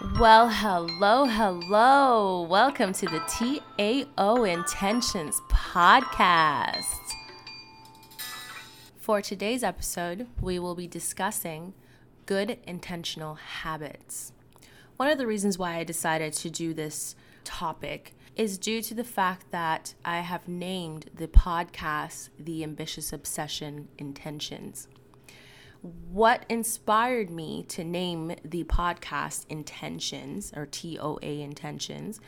Well, 0.00 0.48
hello, 0.48 1.24
hello. 1.24 2.42
Welcome 2.42 2.92
to 2.92 3.06
the 3.06 3.18
TAO 3.18 4.44
Intentions 4.44 5.40
podcast. 5.50 6.84
For 8.96 9.20
today's 9.20 9.64
episode, 9.64 10.28
we 10.40 10.60
will 10.60 10.76
be 10.76 10.86
discussing 10.86 11.74
good 12.26 12.58
intentional 12.64 13.34
habits. 13.34 14.32
One 14.98 15.10
of 15.10 15.18
the 15.18 15.26
reasons 15.26 15.58
why 15.58 15.78
I 15.78 15.82
decided 15.82 16.32
to 16.34 16.48
do 16.48 16.72
this 16.72 17.16
topic 17.42 18.14
is 18.36 18.56
due 18.56 18.82
to 18.82 18.94
the 18.94 19.02
fact 19.02 19.50
that 19.50 19.94
I 20.04 20.20
have 20.20 20.46
named 20.46 21.10
the 21.12 21.26
podcast 21.26 22.28
The 22.38 22.62
Ambitious 22.62 23.12
Obsession 23.12 23.88
Intentions 23.98 24.86
what 25.82 26.44
inspired 26.48 27.30
me 27.30 27.64
to 27.68 27.84
name 27.84 28.34
the 28.44 28.64
podcast 28.64 29.46
Intentions 29.48 30.52
or 30.56 30.66
TOA 30.66 31.20
Intentions 31.20 32.20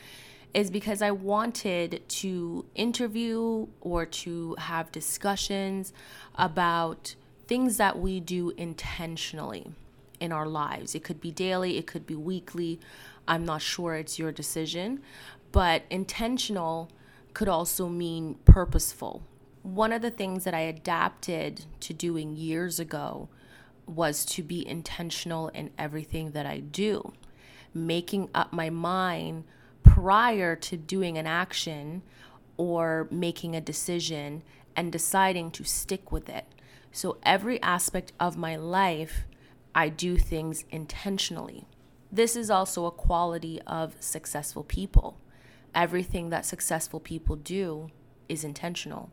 is 0.55 0.71
because 0.71 1.03
I 1.03 1.11
wanted 1.11 2.09
to 2.09 2.67
interview 2.75 3.69
or 3.81 4.07
to 4.07 4.55
have 4.59 4.93
discussions 4.93 5.93
about 6.35 7.15
things 7.47 7.77
that 7.77 7.99
we 7.99 8.21
do 8.21 8.51
intentionally 8.51 9.73
in 10.19 10.33
our 10.33 10.47
lives. 10.47 10.95
It 10.95 11.05
could 11.05 11.21
be 11.21 11.31
daily, 11.31 11.79
it 11.79 11.87
could 11.87 12.07
be 12.07 12.15
weekly. 12.15 12.81
I'm 13.27 13.45
not 13.45 13.63
sure 13.63 13.95
it's 13.95 14.19
your 14.19 14.33
decision, 14.33 15.01
but 15.53 15.83
intentional 15.91 16.91
could 17.33 17.49
also 17.49 17.89
mean 17.89 18.37
purposeful. 18.45 19.23
One 19.63 19.93
of 19.93 20.03
the 20.03 20.11
things 20.11 20.45
that 20.45 20.55
I 20.55 20.61
adapted 20.61 21.65
to 21.81 21.93
doing 21.93 22.37
years 22.37 22.81
ago 22.81 23.29
was 23.87 24.25
to 24.25 24.43
be 24.43 24.67
intentional 24.67 25.49
in 25.49 25.71
everything 25.79 26.33
that 26.33 26.47
I 26.47 26.61
do, 26.61 27.13
making 27.75 28.29
up 28.35 28.53
my 28.53 28.71
mind 28.71 29.45
prior 29.83 30.57
to 30.57 30.77
doing 30.77 31.19
an 31.19 31.27
action 31.27 32.03
or 32.57 33.09
making 33.11 33.57
a 33.57 33.61
decision 33.61 34.43
and 34.77 34.93
deciding 34.93 35.51
to 35.51 35.65
stick 35.65 36.13
with 36.13 36.29
it. 36.29 36.47
So, 36.93 37.19
every 37.23 37.61
aspect 37.63 38.13
of 38.19 38.37
my 38.37 38.57
life, 38.57 39.25
I 39.75 39.89
do 39.89 40.17
things 40.17 40.65
intentionally. 40.71 41.67
This 42.11 42.35
is 42.35 42.51
also 42.51 42.87
a 42.87 42.91
quality 42.91 43.61
of 43.67 43.95
successful 44.01 44.65
people. 44.65 45.19
Everything 45.75 46.31
that 46.31 46.45
successful 46.45 46.99
people 46.99 47.37
do 47.37 47.91
is 48.29 48.43
intentional. 48.43 49.11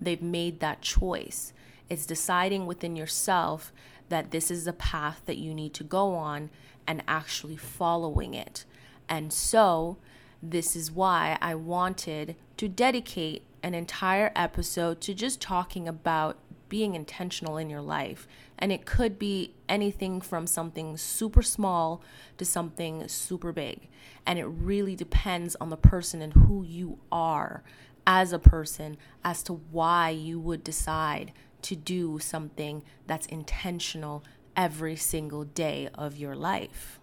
They've 0.00 0.22
made 0.22 0.60
that 0.60 0.80
choice. 0.80 1.52
It's 1.88 2.06
deciding 2.06 2.66
within 2.66 2.96
yourself 2.96 3.72
that 4.08 4.30
this 4.30 4.50
is 4.50 4.66
a 4.66 4.72
path 4.72 5.22
that 5.26 5.38
you 5.38 5.54
need 5.54 5.74
to 5.74 5.84
go 5.84 6.14
on 6.14 6.50
and 6.86 7.02
actually 7.06 7.56
following 7.56 8.34
it. 8.34 8.64
And 9.08 9.32
so, 9.32 9.98
this 10.42 10.76
is 10.76 10.90
why 10.92 11.36
I 11.40 11.54
wanted 11.54 12.36
to 12.58 12.68
dedicate 12.68 13.42
an 13.62 13.74
entire 13.74 14.30
episode 14.36 15.00
to 15.02 15.14
just 15.14 15.40
talking 15.40 15.88
about 15.88 16.38
being 16.68 16.94
intentional 16.94 17.56
in 17.56 17.70
your 17.70 17.80
life. 17.80 18.28
And 18.58 18.70
it 18.70 18.84
could 18.84 19.18
be 19.18 19.54
anything 19.68 20.20
from 20.20 20.46
something 20.46 20.96
super 20.96 21.42
small 21.42 22.02
to 22.36 22.44
something 22.44 23.08
super 23.08 23.52
big. 23.52 23.88
And 24.26 24.38
it 24.38 24.44
really 24.44 24.94
depends 24.94 25.56
on 25.56 25.70
the 25.70 25.76
person 25.76 26.20
and 26.20 26.32
who 26.32 26.62
you 26.62 26.98
are 27.10 27.62
as 28.06 28.32
a 28.32 28.38
person 28.38 28.96
as 29.24 29.42
to 29.44 29.52
why 29.52 30.10
you 30.10 30.38
would 30.40 30.64
decide 30.64 31.32
to 31.62 31.76
do 31.76 32.18
something 32.18 32.82
that's 33.06 33.26
intentional 33.26 34.24
every 34.56 34.96
single 34.96 35.44
day 35.44 35.88
of 35.94 36.16
your 36.16 36.34
life. 36.34 37.00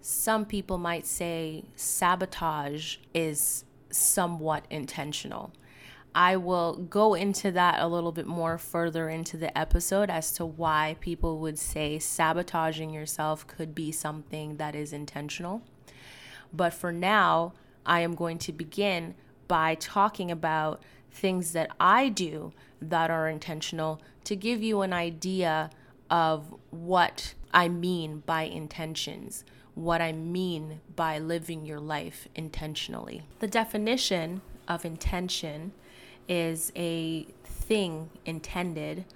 Some 0.00 0.44
people 0.44 0.78
might 0.78 1.06
say 1.06 1.64
sabotage 1.74 2.96
is 3.14 3.64
somewhat 3.90 4.64
intentional. 4.70 5.52
I 6.14 6.36
will 6.36 6.76
go 6.76 7.12
into 7.12 7.50
that 7.52 7.80
a 7.80 7.86
little 7.86 8.12
bit 8.12 8.26
more 8.26 8.56
further 8.56 9.10
into 9.10 9.36
the 9.36 9.56
episode 9.56 10.08
as 10.08 10.32
to 10.32 10.46
why 10.46 10.96
people 11.00 11.40
would 11.40 11.58
say 11.58 11.98
sabotaging 11.98 12.90
yourself 12.90 13.46
could 13.46 13.74
be 13.74 13.92
something 13.92 14.56
that 14.56 14.74
is 14.74 14.94
intentional. 14.94 15.62
But 16.52 16.72
for 16.72 16.90
now, 16.90 17.52
I 17.84 18.00
am 18.00 18.14
going 18.14 18.38
to 18.38 18.52
begin 18.52 19.14
by 19.46 19.74
talking 19.74 20.30
about 20.30 20.82
things 21.16 21.52
that 21.52 21.70
I 21.80 22.08
do 22.08 22.52
that 22.80 23.10
are 23.10 23.28
intentional 23.28 24.00
to 24.24 24.36
give 24.36 24.62
you 24.62 24.82
an 24.82 24.92
idea 24.92 25.70
of 26.10 26.54
what 26.70 27.34
I 27.52 27.68
mean 27.68 28.22
by 28.26 28.42
intentions, 28.42 29.44
what 29.74 30.02
I 30.02 30.12
mean 30.12 30.80
by 30.94 31.18
living 31.18 31.64
your 31.64 31.80
life 31.80 32.28
intentionally. 32.34 33.22
The 33.40 33.48
definition 33.48 34.42
of 34.68 34.84
intention 34.84 35.72
is 36.28 36.70
a 36.76 37.26
thing 37.44 38.10
intended, 38.24 39.06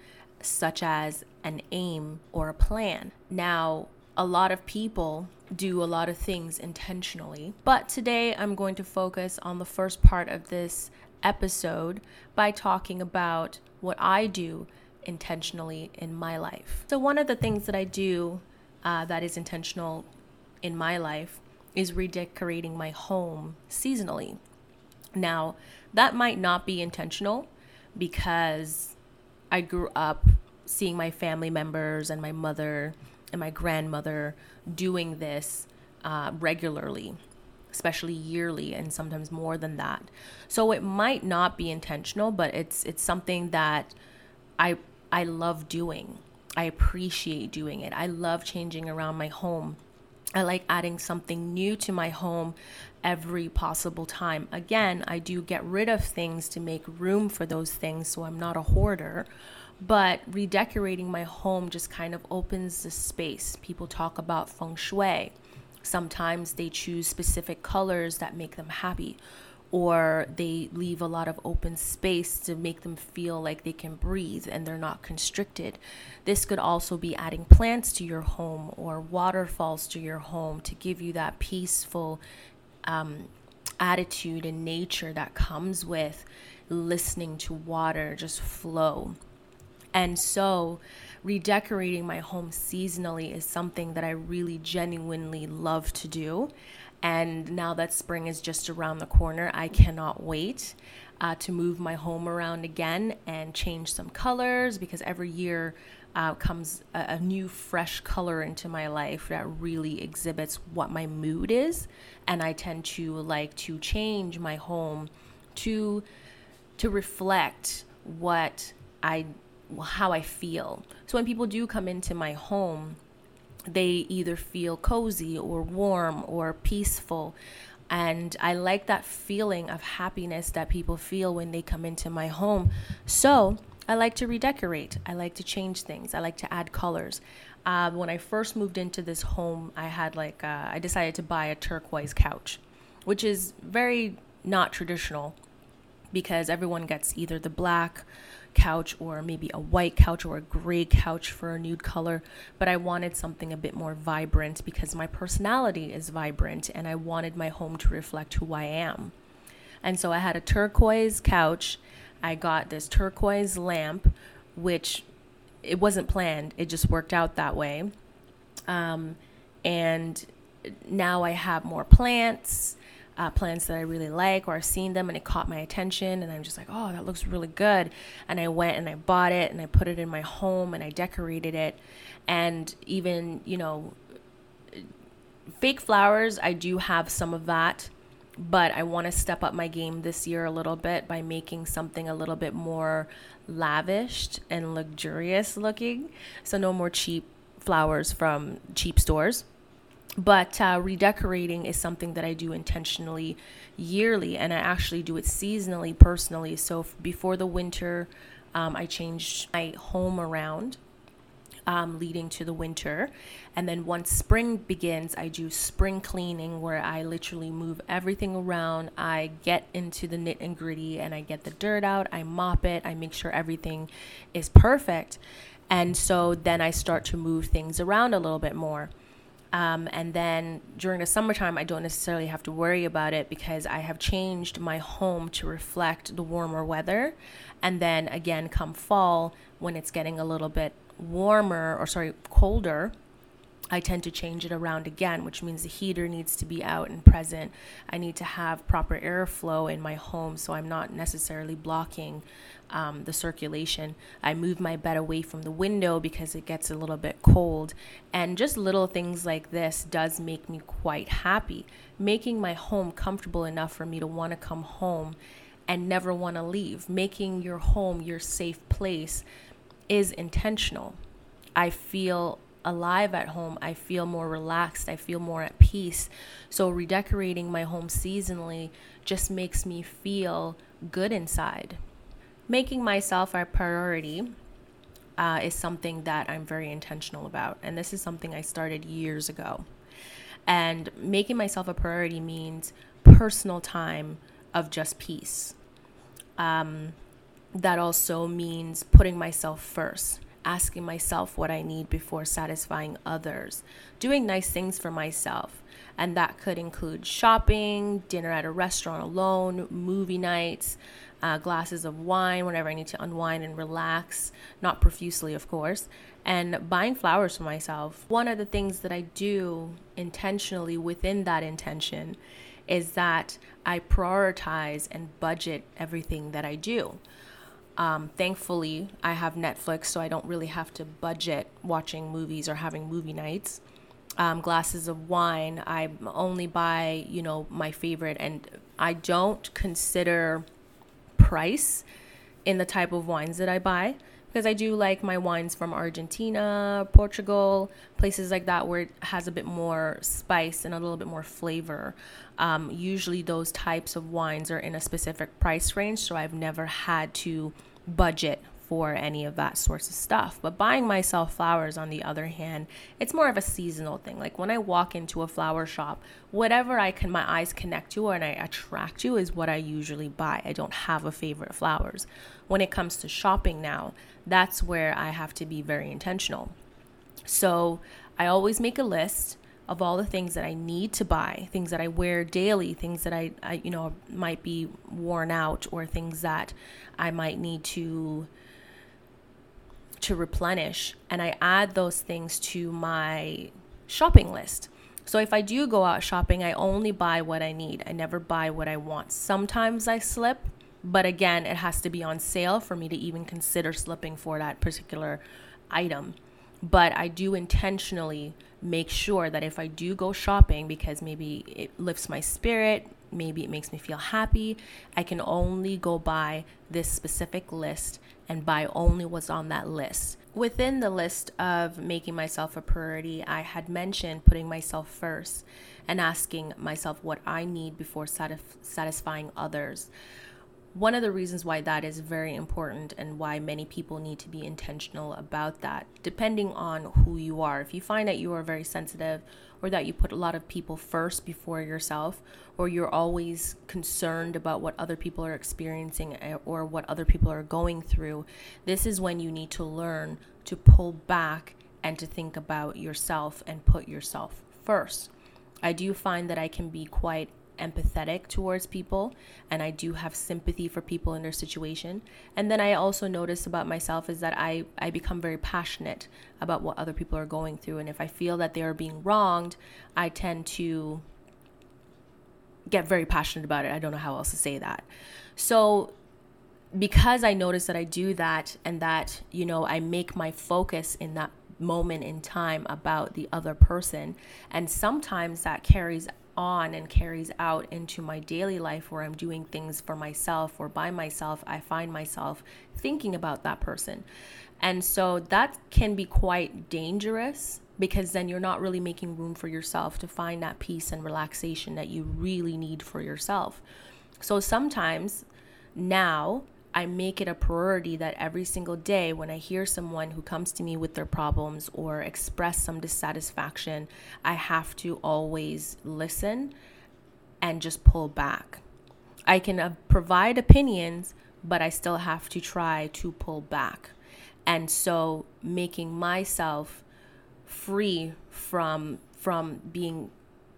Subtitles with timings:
[0.41, 3.13] such as an aim or a plan.
[3.29, 8.75] Now, a lot of people do a lot of things intentionally, but today I'm going
[8.77, 10.91] to focus on the first part of this
[11.23, 12.01] episode
[12.35, 14.67] by talking about what I do
[15.05, 16.85] intentionally in my life.
[16.89, 18.41] So, one of the things that I do
[18.85, 20.05] uh, that is intentional
[20.63, 21.41] in my life
[21.75, 24.39] is redecorating my home seasonally.
[25.15, 25.57] Now,
[25.95, 27.49] that might not be intentional
[27.97, 28.97] because
[29.51, 30.27] I grew up
[30.65, 32.95] seeing my family members and my mother
[33.33, 34.37] and my grandmother
[34.73, 35.67] doing this
[36.05, 37.15] uh, regularly
[37.73, 40.03] especially yearly and sometimes more than that.
[40.49, 43.95] So it might not be intentional, but it's it's something that
[44.59, 44.77] I
[45.13, 46.19] I love doing.
[46.57, 47.93] I appreciate doing it.
[47.93, 49.77] I love changing around my home.
[50.35, 52.55] I like adding something new to my home
[53.03, 54.49] every possible time.
[54.53, 58.39] Again, I do get rid of things to make room for those things so I'm
[58.39, 59.27] not a hoarder.
[59.81, 63.57] But redecorating my home just kind of opens the space.
[63.63, 65.33] People talk about feng shui
[65.83, 69.17] Sometimes they choose specific colors that make them happy,
[69.73, 73.95] or they leave a lot of open space to make them feel like they can
[73.95, 75.79] breathe and they're not constricted.
[76.25, 80.75] This could also be adding plants to your home or waterfalls to your home to
[80.75, 82.21] give you that peaceful
[82.85, 83.29] um,
[83.79, 86.25] attitude and nature that comes with
[86.69, 89.15] listening to water just flow.
[89.93, 90.81] And so,
[91.23, 96.51] redecorating my home seasonally is something that I really genuinely love to do.
[97.03, 100.75] And now that spring is just around the corner, I cannot wait
[101.21, 105.75] uh, to move my home around again and change some colors because every year
[106.15, 111.07] uh, comes a, a, new, fresh color into my life that really exhibits what my
[111.07, 111.87] mood is.
[112.27, 115.09] And I tend to like to change my home
[115.57, 116.03] to
[116.79, 118.73] to reflect what
[119.03, 119.27] I
[119.83, 120.83] how I feel.
[121.07, 122.97] So when people do come into my home,
[123.67, 127.35] they either feel cozy or warm or peaceful.
[127.89, 132.29] And I like that feeling of happiness that people feel when they come into my
[132.29, 132.71] home.
[133.05, 133.59] So
[133.89, 134.99] I like to redecorate.
[135.05, 136.15] I like to change things.
[136.15, 137.21] I like to add colors.
[137.67, 141.23] Uh, when I first moved into this home, I had like, uh, I decided to
[141.23, 142.61] buy a turquoise couch,
[143.05, 145.35] which is very not traditional
[146.13, 148.05] because everyone gets either the black
[148.55, 152.23] couch or maybe a white couch or a gray couch for a nude color.
[152.59, 156.95] But I wanted something a bit more vibrant because my personality is vibrant and I
[156.95, 159.13] wanted my home to reflect who I am.
[159.83, 161.79] And so I had a turquoise couch.
[162.23, 164.15] I got this turquoise lamp,
[164.57, 165.05] which
[165.63, 167.91] it wasn't planned, it just worked out that way.
[168.67, 169.17] Um,
[169.65, 170.25] and
[170.89, 172.77] now I have more plants
[173.21, 176.23] uh, plants that I really like or I've seen them and it caught my attention
[176.23, 177.91] and I'm just like, oh, that looks really good.
[178.27, 180.83] And I went and I bought it and I put it in my home and
[180.83, 181.79] I decorated it.
[182.27, 183.93] And even, you know,
[185.59, 187.91] fake flowers, I do have some of that,
[188.39, 191.67] but I want to step up my game this year a little bit by making
[191.67, 193.07] something a little bit more
[193.47, 196.09] lavished and luxurious looking.
[196.43, 197.25] So, no more cheap
[197.59, 199.45] flowers from cheap stores
[200.19, 203.37] but uh, redecorating is something that I do intentionally
[203.77, 206.57] yearly, and I actually do it seasonally personally.
[206.57, 208.09] So before the winter,
[208.55, 210.77] um, I change my home around.
[211.67, 213.11] Um, leading to the winter.
[213.55, 218.91] And then once spring begins, I do spring cleaning where I literally move everything around.
[218.97, 222.65] I get into the nit and gritty and I get the dirt out, I mop
[222.65, 223.89] it, I make sure everything
[224.33, 225.19] is perfect.
[225.69, 228.89] And so then I start to move things around a little bit more.
[229.53, 233.67] Um, and then during the summertime, I don't necessarily have to worry about it because
[233.67, 237.15] I have changed my home to reflect the warmer weather.
[237.63, 242.93] And then again, come fall, when it's getting a little bit warmer or sorry, colder,
[243.73, 246.91] I tend to change it around again, which means the heater needs to be out
[246.91, 247.53] and present.
[247.89, 252.23] I need to have proper airflow in my home so I'm not necessarily blocking
[252.71, 253.95] um, the circulation.
[254.23, 257.75] I move my bed away from the window because it gets a little bit cold.
[258.13, 261.67] And just little things like this does make me quite happy.
[261.99, 265.17] Making my home comfortable enough for me to want to come home
[265.69, 266.89] and never want to leave.
[266.89, 269.25] Making your home your safe place
[269.89, 270.95] is intentional.
[271.55, 273.59] I feel alive at home.
[273.61, 274.89] I feel more relaxed.
[274.89, 276.09] I feel more at peace.
[276.49, 278.71] So, redecorating my home seasonally
[279.05, 280.57] just makes me feel
[280.91, 281.77] good inside.
[282.51, 284.33] Making myself a priority
[285.17, 287.59] uh, is something that I'm very intentional about.
[287.63, 289.65] And this is something I started years ago.
[290.49, 292.73] And making myself a priority means
[293.05, 294.19] personal time
[294.53, 295.55] of just peace.
[296.39, 296.95] Um,
[297.55, 303.63] that also means putting myself first asking myself what I need before satisfying others,
[303.99, 305.63] doing nice things for myself.
[305.99, 310.79] And that could include shopping, dinner at a restaurant alone, movie nights,
[311.23, 314.33] uh, glasses of wine whenever I need to unwind and relax,
[314.63, 315.89] not profusely, of course,
[316.25, 318.05] and buying flowers for myself.
[318.09, 322.17] One of the things that I do intentionally within that intention
[322.67, 326.99] is that I prioritize and budget everything that I do.
[327.77, 332.57] Um, thankfully, I have Netflix, so I don't really have to budget watching movies or
[332.57, 333.61] having movie nights.
[334.19, 338.47] Um, glasses of wine, I only buy, you know, my favorite, and
[338.79, 340.45] I don't consider
[341.31, 341.85] price
[342.45, 343.95] in the type of wines that I buy
[344.27, 349.29] because I do like my wines from Argentina, Portugal, places like that where it has
[349.29, 351.95] a bit more spice and a little bit more flavor.
[352.39, 356.67] Um, usually, those types of wines are in a specific price range, so I've never
[356.67, 357.53] had to
[357.87, 360.39] budget for any of that sorts of stuff.
[360.41, 362.69] But buying myself flowers, on the other hand,
[363.01, 364.17] it's more of a seasonal thing.
[364.17, 366.01] Like when I walk into a flower shop,
[366.31, 369.57] whatever I can my eyes connect to or and I attract to is what I
[369.57, 370.41] usually buy.
[370.45, 372.07] I don't have a favorite flowers.
[372.47, 373.93] When it comes to shopping now,
[374.25, 376.53] that's where I have to be very intentional.
[377.27, 377.81] So
[378.21, 379.37] I always make a list
[379.69, 383.03] of all the things that I need to buy, things that I wear daily, things
[383.03, 386.55] that I, I you know might be worn out or things that
[386.97, 388.29] I might need to
[390.03, 393.51] to replenish and I add those things to my
[393.87, 394.69] shopping list.
[395.05, 397.83] So if I do go out shopping, I only buy what I need.
[397.87, 399.11] I never buy what I want.
[399.13, 400.39] Sometimes I slip,
[400.85, 404.39] but again, it has to be on sale for me to even consider slipping for
[404.39, 405.21] that particular
[405.71, 406.15] item.
[406.63, 411.71] But I do intentionally make sure that if I do go shopping because maybe it
[411.79, 414.57] lifts my spirit, maybe it makes me feel happy,
[414.97, 417.99] I can only go buy this specific list
[418.31, 420.17] and buy only what's on that list.
[420.37, 425.45] Within the list of making myself a priority, I had mentioned putting myself first
[425.89, 429.91] and asking myself what I need before satisfying others.
[430.75, 434.29] one of the reasons why that is very important and why many people need to
[434.29, 437.61] be intentional about that, depending on who you are.
[437.61, 439.23] If you find that you are very sensitive
[439.63, 442.23] or that you put a lot of people first before yourself,
[442.57, 447.31] or you're always concerned about what other people are experiencing eh, or what other people
[447.31, 448.25] are going through,
[448.65, 453.43] this is when you need to learn to pull back and to think about yourself
[453.47, 455.11] and put yourself first.
[455.63, 457.29] I do find that I can be quite
[457.61, 459.15] empathetic towards people
[459.51, 462.03] and I do have sympathy for people in their situation.
[462.37, 466.09] And then I also notice about myself is that I, I become very passionate
[466.41, 467.79] about what other people are going through.
[467.79, 469.57] And if I feel that they are being wronged,
[469.97, 471.01] I tend to
[472.69, 473.73] get very passionate about it.
[473.73, 474.85] I don't know how else to say that.
[475.37, 475.93] So
[476.79, 480.97] because I notice that I do that and that, you know, I make my focus
[480.97, 484.17] in that moment in time about the other person.
[484.51, 489.45] And sometimes that carries on and carries out into my daily life where I'm doing
[489.45, 492.43] things for myself or by myself, I find myself
[492.77, 494.05] thinking about that person.
[494.61, 499.49] And so that can be quite dangerous because then you're not really making room for
[499.49, 503.63] yourself to find that peace and relaxation that you really need for yourself.
[504.21, 505.25] So sometimes
[505.75, 510.23] now I make it a priority that every single day when I hear someone who
[510.23, 513.89] comes to me with their problems or express some dissatisfaction,
[514.25, 516.55] I have to always listen
[517.43, 518.61] and just pull back.
[519.27, 523.91] I can uh, provide opinions, but I still have to try to pull back.
[524.47, 526.85] And so making myself
[527.45, 530.11] free from from being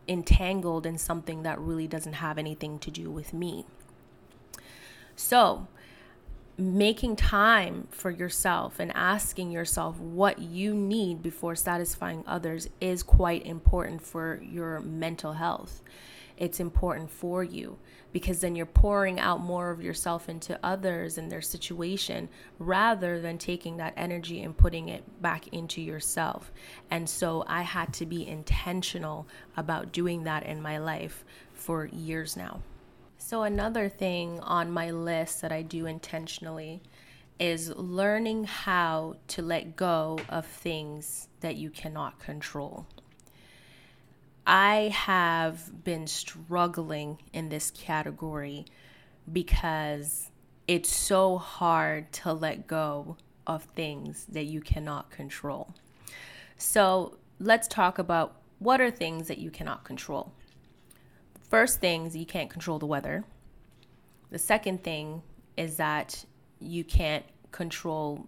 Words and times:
entangled 0.06 0.86
in 0.86 0.98
something 0.98 1.42
that 1.42 1.58
really 1.58 1.88
doesn't 1.88 2.14
have 2.14 2.38
anything 2.38 2.78
to 2.78 2.90
do 2.90 3.10
with 3.10 3.32
me. 3.32 3.64
So, 5.16 5.66
making 6.58 7.16
time 7.16 7.88
for 7.90 8.10
yourself 8.10 8.78
and 8.78 8.92
asking 8.94 9.50
yourself 9.50 9.98
what 9.98 10.38
you 10.38 10.74
need 10.74 11.22
before 11.22 11.54
satisfying 11.54 12.22
others 12.26 12.68
is 12.80 13.02
quite 13.02 13.44
important 13.46 14.02
for 14.02 14.40
your 14.42 14.80
mental 14.80 15.32
health. 15.34 15.82
It's 16.36 16.60
important 16.60 17.10
for 17.10 17.44
you 17.44 17.78
because 18.12 18.40
then 18.40 18.56
you're 18.56 18.66
pouring 18.66 19.18
out 19.18 19.40
more 19.40 19.70
of 19.70 19.82
yourself 19.82 20.28
into 20.28 20.58
others 20.62 21.16
and 21.16 21.30
their 21.30 21.40
situation 21.40 22.28
rather 22.58 23.20
than 23.20 23.38
taking 23.38 23.76
that 23.78 23.94
energy 23.96 24.42
and 24.42 24.56
putting 24.56 24.88
it 24.88 25.22
back 25.22 25.48
into 25.48 25.80
yourself. 25.80 26.52
And 26.90 27.08
so 27.08 27.44
I 27.46 27.62
had 27.62 27.92
to 27.94 28.06
be 28.06 28.26
intentional 28.26 29.26
about 29.56 29.92
doing 29.92 30.24
that 30.24 30.44
in 30.44 30.60
my 30.60 30.78
life 30.78 31.24
for 31.54 31.86
years 31.86 32.36
now. 32.36 32.60
So, 33.24 33.44
another 33.44 33.88
thing 33.88 34.40
on 34.40 34.72
my 34.72 34.90
list 34.90 35.40
that 35.40 35.52
I 35.52 35.62
do 35.62 35.86
intentionally 35.86 36.82
is 37.38 37.70
learning 37.70 38.44
how 38.44 39.14
to 39.28 39.42
let 39.42 39.76
go 39.76 40.18
of 40.28 40.44
things 40.44 41.28
that 41.40 41.54
you 41.54 41.70
cannot 41.70 42.18
control. 42.18 42.84
I 44.44 44.92
have 44.92 45.84
been 45.84 46.08
struggling 46.08 47.18
in 47.32 47.48
this 47.48 47.70
category 47.70 48.66
because 49.32 50.30
it's 50.66 50.94
so 50.94 51.38
hard 51.38 52.12
to 52.14 52.32
let 52.32 52.66
go 52.66 53.16
of 53.46 53.62
things 53.62 54.26
that 54.30 54.46
you 54.46 54.60
cannot 54.60 55.10
control. 55.10 55.74
So, 56.58 57.16
let's 57.38 57.68
talk 57.68 57.98
about 57.98 58.34
what 58.58 58.80
are 58.80 58.90
things 58.90 59.28
that 59.28 59.38
you 59.38 59.50
cannot 59.50 59.84
control. 59.84 60.32
First 61.52 61.80
things, 61.80 62.16
you 62.16 62.24
can't 62.24 62.48
control 62.48 62.78
the 62.78 62.86
weather. 62.86 63.24
The 64.30 64.38
second 64.38 64.82
thing 64.82 65.20
is 65.54 65.76
that 65.76 66.24
you 66.60 66.82
can't 66.82 67.26
control 67.50 68.26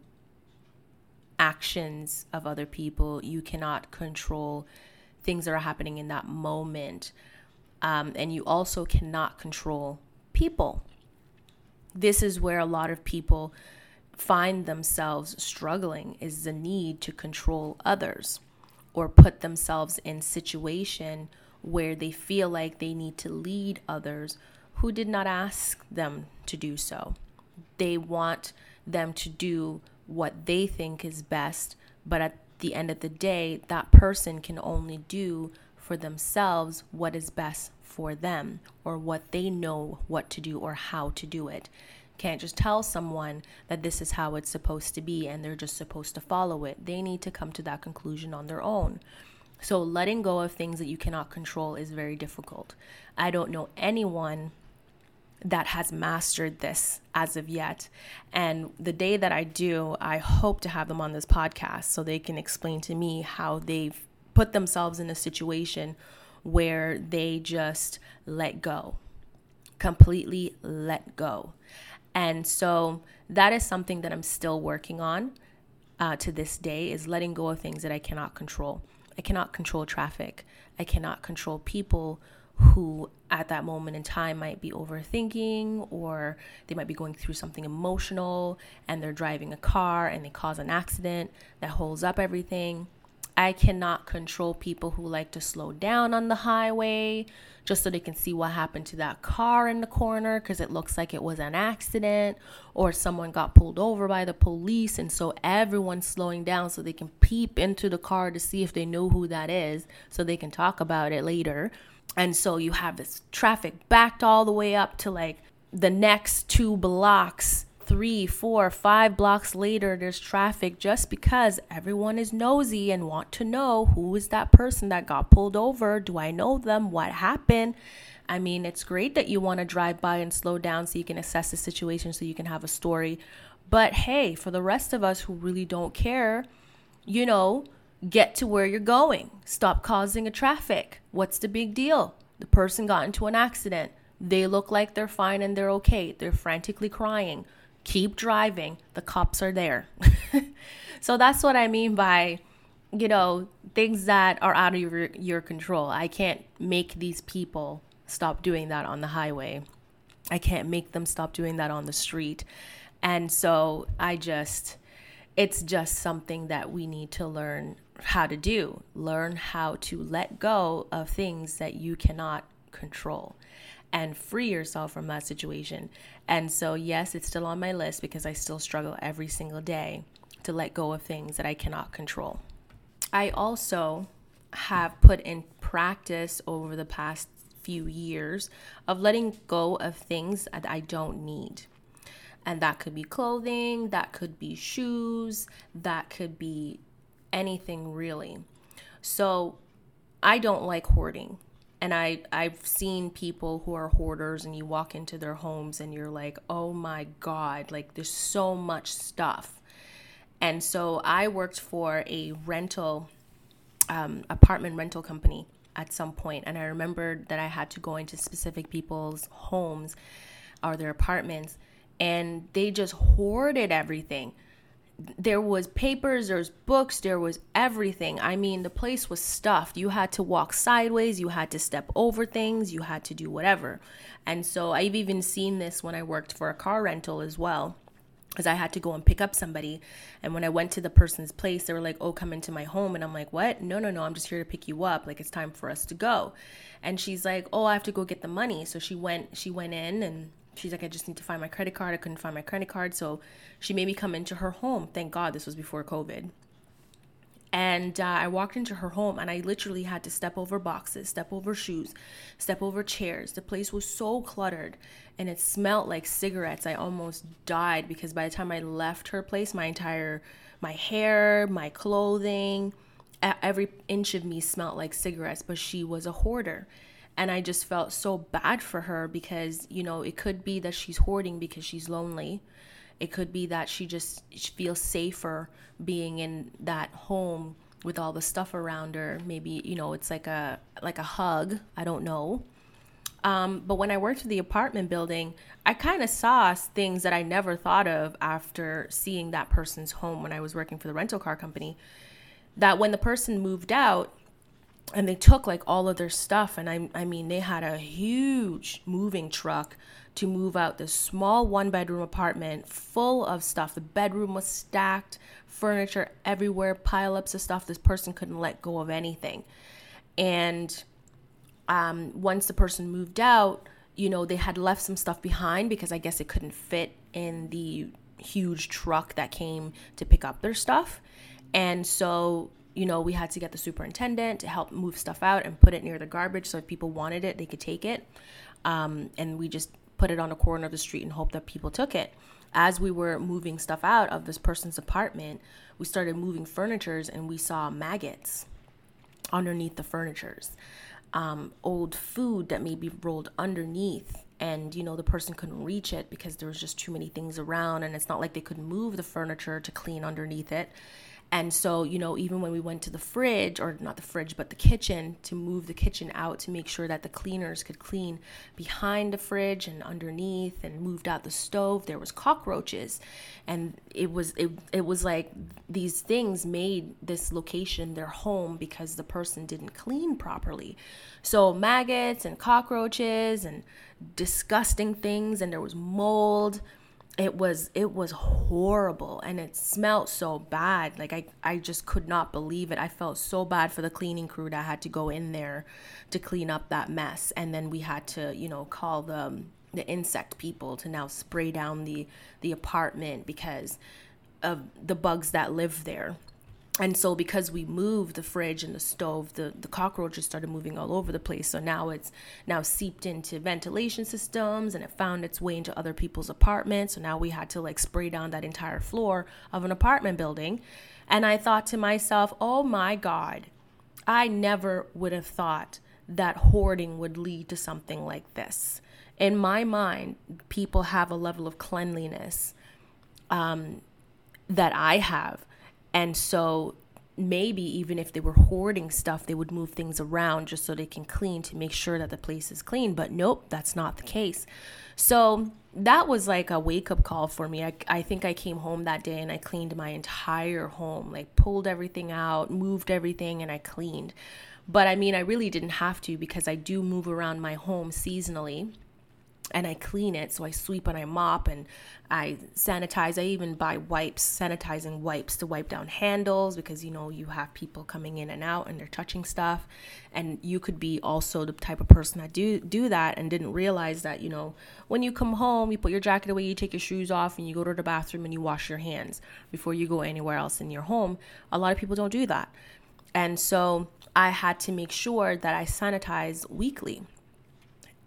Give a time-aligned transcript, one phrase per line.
[1.39, 3.25] actions of other people.
[3.25, 4.67] You cannot control
[5.23, 7.13] things that are happening in that moment.
[7.81, 10.01] Um, and you also cannot control
[10.35, 10.85] people.
[11.95, 13.55] This is where a lot of people
[14.13, 18.41] find themselves struggling is the need to control others
[18.93, 21.31] or put themselves in situation
[21.65, 24.37] where they feel like they need to lead others
[24.77, 27.15] who did not ask them to do so.
[27.79, 28.53] They want
[28.87, 33.63] them to do what they think is best, but at the end of the day,
[33.69, 39.49] that person can only do for themselves what is best for them or what they
[39.49, 41.69] know what to do or how to do it.
[42.19, 45.77] Can't just tell someone that this is how it's supposed to be and they're just
[45.77, 46.85] supposed to follow it.
[46.85, 49.01] They need to come to that conclusion on their own.
[49.65, 52.75] So, letting go of things that you cannot control is very difficult.
[53.17, 54.51] I don't know anyone
[55.43, 57.89] that has mastered this as of yet.
[58.31, 62.03] And the day that I do, I hope to have them on this podcast so
[62.03, 65.97] they can explain to me how they've put themselves in a situation
[66.43, 68.97] where they just let go,
[69.79, 71.55] completely let go.
[72.15, 75.33] And so that is something that I'm still working on
[75.99, 78.83] uh, to this day is letting go of things that I cannot control.
[79.19, 80.47] I cannot control traffic.
[80.79, 82.21] I cannot control people
[82.57, 87.35] who at that moment in time might be overthinking or they might be going through
[87.35, 92.19] something emotional and they're driving a car and they cause an accident that holds up
[92.19, 92.87] everything.
[93.37, 97.27] I cannot control people who like to slow down on the highway
[97.65, 100.71] just so they can see what happened to that car in the corner because it
[100.71, 102.37] looks like it was an accident
[102.75, 106.93] or someone got pulled over by the police and so everyone's slowing down so they
[106.93, 110.37] can peep into the car to see if they know who that is so they
[110.37, 111.73] can talk about it later.
[112.17, 115.39] And so you have this traffic backed all the way up to like
[115.73, 122.33] the next two blocks three, four, five blocks later, there's traffic just because everyone is
[122.33, 126.01] nosy and want to know who is that person that got pulled over?
[126.01, 126.91] Do I know them?
[126.91, 127.75] What happened?
[128.29, 131.05] I mean, it's great that you want to drive by and slow down so you
[131.05, 133.19] can assess the situation so you can have a story.
[133.69, 136.45] But hey, for the rest of us who really don't care,
[137.05, 137.65] you know,
[138.09, 139.31] get to where you're going.
[139.45, 141.01] Stop causing a traffic.
[141.11, 142.15] What's the big deal?
[142.39, 143.93] The person got into an accident.
[144.21, 146.15] They look like they're fine and they're okay.
[146.17, 147.45] They're frantically crying.
[147.85, 148.79] Keep driving.
[148.95, 149.87] The cops are there.
[151.01, 152.41] so that's what I mean by,
[152.93, 155.89] you know, things that are out of your, your control.
[155.89, 159.63] I can't make these people stop doing that on the highway.
[160.31, 162.45] I can't make them stop doing that on the street.
[163.03, 164.79] And so I just,
[165.37, 168.83] it's just something that we need to learn how to do.
[168.95, 173.37] Learn how to let go of things that you cannot control
[173.95, 175.89] and free yourself from that situation.
[176.27, 180.03] And so, yes, it's still on my list because I still struggle every single day
[180.43, 182.41] to let go of things that I cannot control.
[183.13, 184.09] I also
[184.53, 187.29] have put in practice over the past
[187.63, 188.51] few years
[188.89, 191.63] of letting go of things that I don't need.
[192.45, 196.81] And that could be clothing, that could be shoes, that could be
[197.33, 198.39] anything really.
[199.03, 199.57] So
[200.21, 201.39] I don't like hoarding.
[201.85, 205.93] And I, I've seen people who are hoarders, and you walk into their homes and
[205.93, 209.61] you're like, oh my God, like there's so much stuff.
[210.41, 213.11] And so I worked for a rental,
[213.91, 217.97] um, apartment rental company at some point, and I remembered that I had to go
[217.97, 219.95] into specific people's homes
[220.63, 221.59] or their apartments,
[222.01, 224.33] and they just hoarded everything
[224.99, 228.21] there was papers there was books there was everything.
[228.21, 229.77] I mean the place was stuffed.
[229.77, 233.29] You had to walk sideways you had to step over things you had to do
[233.29, 233.81] whatever.
[234.25, 237.77] And so i've even seen this when i worked for a car rental as well
[238.29, 239.81] because i had to go and pick up somebody.
[240.23, 242.65] And when i went to the person's place they were like oh come into my
[242.65, 242.95] home.
[242.95, 243.63] And i'm like what?
[243.63, 245.07] No no no i'm just here to pick you up.
[245.09, 246.35] Like it's time for us to go.
[246.85, 248.65] And she's like oh i have to go get the money.
[248.65, 251.49] So she went she went in and she's like, I just need to find my
[251.49, 251.95] credit card.
[251.95, 252.95] I couldn't find my credit card.
[252.95, 253.21] So
[253.59, 254.89] she made me come into her home.
[254.93, 256.31] Thank God this was before COVID.
[257.53, 261.09] And uh, I walked into her home and I literally had to step over boxes,
[261.09, 261.95] step over shoes,
[262.37, 263.33] step over chairs.
[263.33, 264.77] The place was so cluttered
[265.21, 266.67] and it smelled like cigarettes.
[266.67, 270.21] I almost died because by the time I left her place, my entire
[270.61, 272.73] my hair, my clothing,
[273.23, 276.67] every inch of me smelled like cigarettes, but she was a hoarder
[277.17, 280.75] and I just felt so bad for her because, you know, it could be that
[280.75, 282.43] she's hoarding because she's lonely.
[282.99, 284.23] It could be that she just
[284.57, 285.49] feels safer
[285.85, 289.21] being in that home with all the stuff around her.
[289.27, 291.59] Maybe, you know, it's like a like a hug.
[291.77, 292.45] I don't know.
[293.23, 297.15] Um, but when I worked for the apartment building, I kind of saw things that
[297.15, 300.95] I never thought of after seeing that person's home when I was working for the
[300.95, 301.79] rental car company.
[302.57, 304.13] That when the person moved out,
[304.93, 307.79] and they took like all of their stuff and I, I mean they had a
[307.79, 309.77] huge moving truck
[310.17, 313.75] to move out this small one bedroom apartment full of stuff.
[313.75, 317.67] The bedroom was stacked furniture everywhere pileups of stuff.
[317.67, 319.45] This person couldn't let go of anything.
[320.17, 320.85] And
[321.67, 325.93] um, once the person moved out you know they had left some stuff behind because
[325.93, 327.89] i guess it couldn't fit in the
[328.25, 331.01] huge truck that came to pick up their stuff.
[331.53, 335.45] And so you know, we had to get the superintendent to help move stuff out
[335.45, 338.07] and put it near the garbage so if people wanted it, they could take it.
[338.65, 341.47] Um, and we just put it on a corner of the street and hope that
[341.47, 342.13] people took it.
[342.53, 345.41] As we were moving stuff out of this person's apartment,
[345.79, 348.47] we started moving furnitures and we saw maggots
[349.33, 350.53] underneath the furnitures.
[351.13, 355.93] Um, old food that may be rolled underneath and you know the person couldn't reach
[355.93, 358.59] it because there was just too many things around and it's not like they could
[358.59, 360.71] move the furniture to clean underneath it
[361.33, 364.37] and so, you know, even when we went to the fridge, or not the fridge,
[364.37, 367.81] but the kitchen, to move the kitchen out to make sure that the cleaners could
[367.81, 368.21] clean
[368.55, 373.01] behind the fridge and underneath, and moved out the stove, there was cockroaches,
[373.49, 375.33] and it was it it was like
[375.69, 380.77] these things made this location their home because the person didn't clean properly.
[381.23, 383.65] So maggots and cockroaches and
[384.15, 386.61] disgusting things, and there was mold
[387.17, 390.99] it was it was horrible and it smelled so bad.
[390.99, 392.79] Like I, I just could not believe it.
[392.79, 395.65] I felt so bad for the cleaning crew that had to go in there
[396.11, 399.47] to clean up that mess and then we had to you know call the um,
[399.73, 402.07] the insect people to now spray down the
[402.41, 403.79] the apartment because
[404.43, 406.17] of the bugs that live there
[406.81, 410.77] and so because we moved the fridge and the stove the, the cockroaches started moving
[410.77, 411.49] all over the place.
[411.49, 412.11] So now it's
[412.49, 416.95] now seeped into ventilation systems and it found its way into other people's apartments.
[416.95, 420.61] So now we had to like spray down that entire floor of an apartment building.
[421.07, 423.47] And i thought to myself oh my god
[424.07, 428.81] i never would have thought that hoarding would lead to something like this.
[429.17, 430.17] In my mind
[430.49, 432.53] people have a level of cleanliness
[433.31, 433.81] um,
[434.49, 435.47] that i have
[435.95, 436.75] and so
[437.17, 440.87] maybe even if they were hoarding stuff, they would move things around just so they
[440.87, 442.95] can clean to make sure that the place is clean.
[442.95, 444.47] But nope, that's not the case.
[444.97, 447.65] So that was like a wake up call for me.
[447.65, 451.37] I, I think I came home that day and I cleaned my entire home, like
[451.37, 454.13] pulled everything out, moved everything, and I cleaned.
[454.67, 457.91] But I mean, I really didn't have to because I do move around my home
[457.91, 458.73] seasonally
[459.51, 460.33] and I clean it.
[460.33, 461.67] So I sweep and I mop and
[462.11, 463.21] I sanitize.
[463.21, 467.53] I even buy wipes, sanitizing wipes to wipe down handles because you know you have
[467.53, 469.67] people coming in and out and they're touching stuff.
[470.13, 473.53] And you could be also the type of person that do do that and didn't
[473.53, 474.55] realize that, you know,
[474.89, 477.47] when you come home, you put your jacket away, you take your shoes off and
[477.49, 480.61] you go to the bathroom and you wash your hands before you go anywhere else
[480.61, 481.19] in your home.
[481.53, 482.53] A lot of people don't do that.
[483.15, 487.03] And so I had to make sure that I sanitize weekly.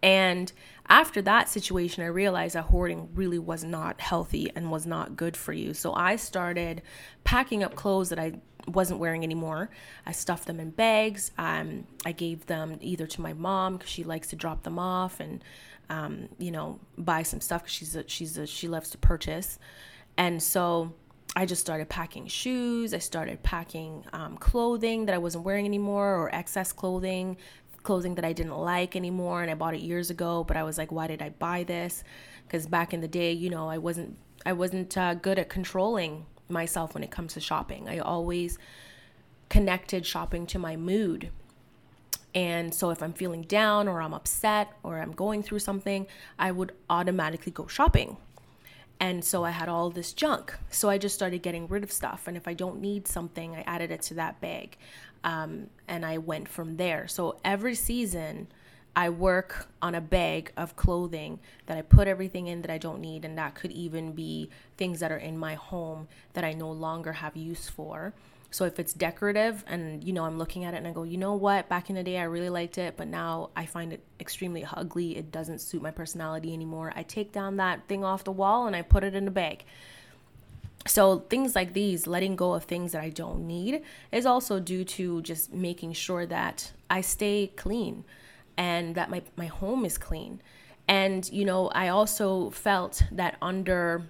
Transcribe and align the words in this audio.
And 0.03 0.51
after 0.89 1.21
that 1.23 1.49
situation, 1.49 2.03
I 2.03 2.07
realized 2.07 2.55
that 2.55 2.63
hoarding 2.63 3.09
really 3.13 3.39
was 3.39 3.63
not 3.63 3.99
healthy 3.99 4.49
and 4.55 4.71
was 4.71 4.85
not 4.85 5.17
good 5.17 5.35
for 5.35 5.53
you. 5.53 5.73
So 5.73 5.93
I 5.93 6.15
started 6.15 6.81
packing 7.23 7.63
up 7.63 7.75
clothes 7.75 8.09
that 8.09 8.19
I 8.19 8.33
wasn't 8.67 8.99
wearing 8.99 9.23
anymore. 9.23 9.69
I 10.05 10.11
stuffed 10.11 10.45
them 10.45 10.59
in 10.59 10.71
bags. 10.71 11.31
Um, 11.37 11.87
I 12.05 12.11
gave 12.11 12.45
them 12.45 12.77
either 12.81 13.07
to 13.07 13.21
my 13.21 13.33
mom 13.33 13.77
because 13.77 13.89
she 13.89 14.03
likes 14.03 14.29
to 14.29 14.35
drop 14.35 14.63
them 14.63 14.77
off 14.77 15.19
and, 15.19 15.43
um, 15.89 16.29
you 16.37 16.51
know, 16.51 16.79
buy 16.97 17.23
some 17.23 17.41
stuff 17.41 17.63
because 17.63 17.73
she's 17.73 17.95
a, 17.95 18.07
she's 18.07 18.37
a, 18.37 18.45
she 18.45 18.67
loves 18.67 18.89
to 18.91 18.97
purchase. 18.97 19.57
And 20.17 20.41
so 20.41 20.93
I 21.35 21.45
just 21.45 21.61
started 21.61 21.87
packing 21.87 22.27
shoes. 22.27 22.93
I 22.93 22.97
started 22.97 23.43
packing 23.43 24.03
um, 24.11 24.37
clothing 24.37 25.05
that 25.05 25.15
I 25.15 25.17
wasn't 25.17 25.43
wearing 25.43 25.65
anymore 25.65 26.15
or 26.15 26.33
excess 26.33 26.71
clothing, 26.73 27.37
clothing 27.87 28.15
that 28.15 28.25
I 28.25 28.33
didn't 28.33 28.57
like 28.57 28.97
anymore 28.97 29.41
and 29.41 29.49
I 29.49 29.53
bought 29.53 29.73
it 29.73 29.79
years 29.79 30.09
ago, 30.09 30.43
but 30.43 30.57
I 30.57 30.63
was 30.63 30.77
like, 30.77 30.91
why 30.91 31.07
did 31.07 31.21
I 31.21 31.29
buy 31.29 31.63
this? 31.63 32.03
Because 32.45 32.67
back 32.67 32.93
in 32.93 32.99
the 32.99 33.07
day, 33.07 33.31
you 33.31 33.49
know, 33.49 33.69
I 33.69 33.77
wasn't 33.77 34.17
I 34.45 34.51
wasn't 34.51 34.97
uh, 34.97 35.13
good 35.13 35.39
at 35.39 35.47
controlling 35.47 36.25
myself 36.49 36.93
when 36.93 37.01
it 37.01 37.11
comes 37.11 37.33
to 37.35 37.39
shopping. 37.39 37.87
I 37.87 37.99
always 37.99 38.57
connected 39.47 40.05
shopping 40.05 40.45
to 40.47 40.59
my 40.59 40.75
mood. 40.75 41.29
And 42.35 42.75
so 42.75 42.89
if 42.89 43.01
I'm 43.01 43.13
feeling 43.13 43.43
down 43.43 43.87
or 43.87 44.01
I'm 44.01 44.13
upset 44.13 44.73
or 44.83 44.99
I'm 44.99 45.13
going 45.13 45.41
through 45.41 45.59
something, 45.59 46.07
I 46.37 46.51
would 46.51 46.73
automatically 46.89 47.53
go 47.53 47.67
shopping. 47.67 48.17
And 48.99 49.23
so 49.23 49.43
I 49.43 49.51
had 49.51 49.69
all 49.69 49.89
this 49.89 50.13
junk. 50.13 50.55
So 50.69 50.89
I 50.89 50.97
just 50.97 51.15
started 51.15 51.43
getting 51.43 51.67
rid 51.67 51.83
of 51.83 51.91
stuff. 51.91 52.27
And 52.27 52.35
if 52.35 52.47
I 52.47 52.53
don't 52.53 52.81
need 52.81 53.07
something, 53.07 53.55
I 53.55 53.61
added 53.61 53.91
it 53.91 54.01
to 54.03 54.15
that 54.15 54.41
bag. 54.41 54.77
Um, 55.23 55.67
and 55.87 56.05
I 56.05 56.17
went 56.17 56.47
from 56.47 56.77
there. 56.77 57.07
So 57.07 57.39
every 57.43 57.75
season, 57.75 58.47
I 58.95 59.09
work 59.09 59.67
on 59.79 59.93
a 59.93 60.01
bag 60.01 60.51
of 60.57 60.75
clothing 60.75 61.39
that 61.67 61.77
I 61.77 61.83
put 61.83 62.07
everything 62.07 62.47
in 62.47 62.63
that 62.63 62.71
I 62.71 62.79
don't 62.79 62.99
need. 62.99 63.25
And 63.25 63.37
that 63.37 63.53
could 63.53 63.71
even 63.71 64.13
be 64.13 64.49
things 64.77 64.99
that 65.01 65.11
are 65.11 65.17
in 65.17 65.37
my 65.37 65.53
home 65.53 66.07
that 66.33 66.43
I 66.43 66.53
no 66.53 66.71
longer 66.71 67.13
have 67.13 67.35
use 67.35 67.69
for. 67.69 68.13
So 68.49 68.65
if 68.65 68.79
it's 68.79 68.93
decorative 68.93 69.63
and 69.67 70.03
you 70.03 70.13
know 70.13 70.23
I'm 70.23 70.37
looking 70.37 70.63
at 70.63 70.73
it 70.73 70.77
and 70.77 70.87
I 70.87 70.91
go, 70.91 71.03
you 71.03 71.17
know 71.17 71.35
what, 71.35 71.67
back 71.67 71.89
in 71.89 71.95
the 71.95 72.03
day 72.03 72.17
I 72.17 72.23
really 72.23 72.49
liked 72.49 72.77
it, 72.77 72.95
but 72.97 73.07
now 73.07 73.49
I 73.55 73.65
find 73.65 73.91
it 73.91 74.01
extremely 74.19 74.65
ugly. 74.75 75.17
It 75.17 75.31
doesn't 75.31 75.59
suit 75.59 75.81
my 75.81 75.91
personality 75.91 76.53
anymore. 76.53 76.93
I 76.95 77.03
take 77.03 77.31
down 77.31 77.57
that 77.57 77.87
thing 77.87 78.03
off 78.03 78.23
the 78.23 78.31
wall 78.31 78.67
and 78.67 78.75
I 78.75 78.81
put 78.81 79.03
it 79.03 79.15
in 79.15 79.27
a 79.27 79.31
bag. 79.31 79.65
So 80.85 81.19
things 81.29 81.55
like 81.55 81.73
these, 81.73 82.07
letting 82.07 82.35
go 82.37 82.53
of 82.53 82.63
things 82.63 82.93
that 82.93 83.03
I 83.03 83.09
don't 83.09 83.45
need, 83.45 83.81
is 84.11 84.25
also 84.25 84.59
due 84.59 84.85
to 84.85 85.21
just 85.21 85.51
making 85.53 85.93
sure 85.93 86.25
that 86.25 86.71
I 86.89 87.01
stay 87.01 87.51
clean 87.57 88.05
and 88.55 88.95
that 88.95 89.09
my, 89.09 89.21
my 89.35 89.47
home 89.47 89.83
is 89.85 89.97
clean. 89.97 90.41
And, 90.87 91.29
you 91.31 91.43
know, 91.43 91.67
I 91.69 91.89
also 91.89 92.49
felt 92.51 93.03
that 93.11 93.35
under 93.41 94.03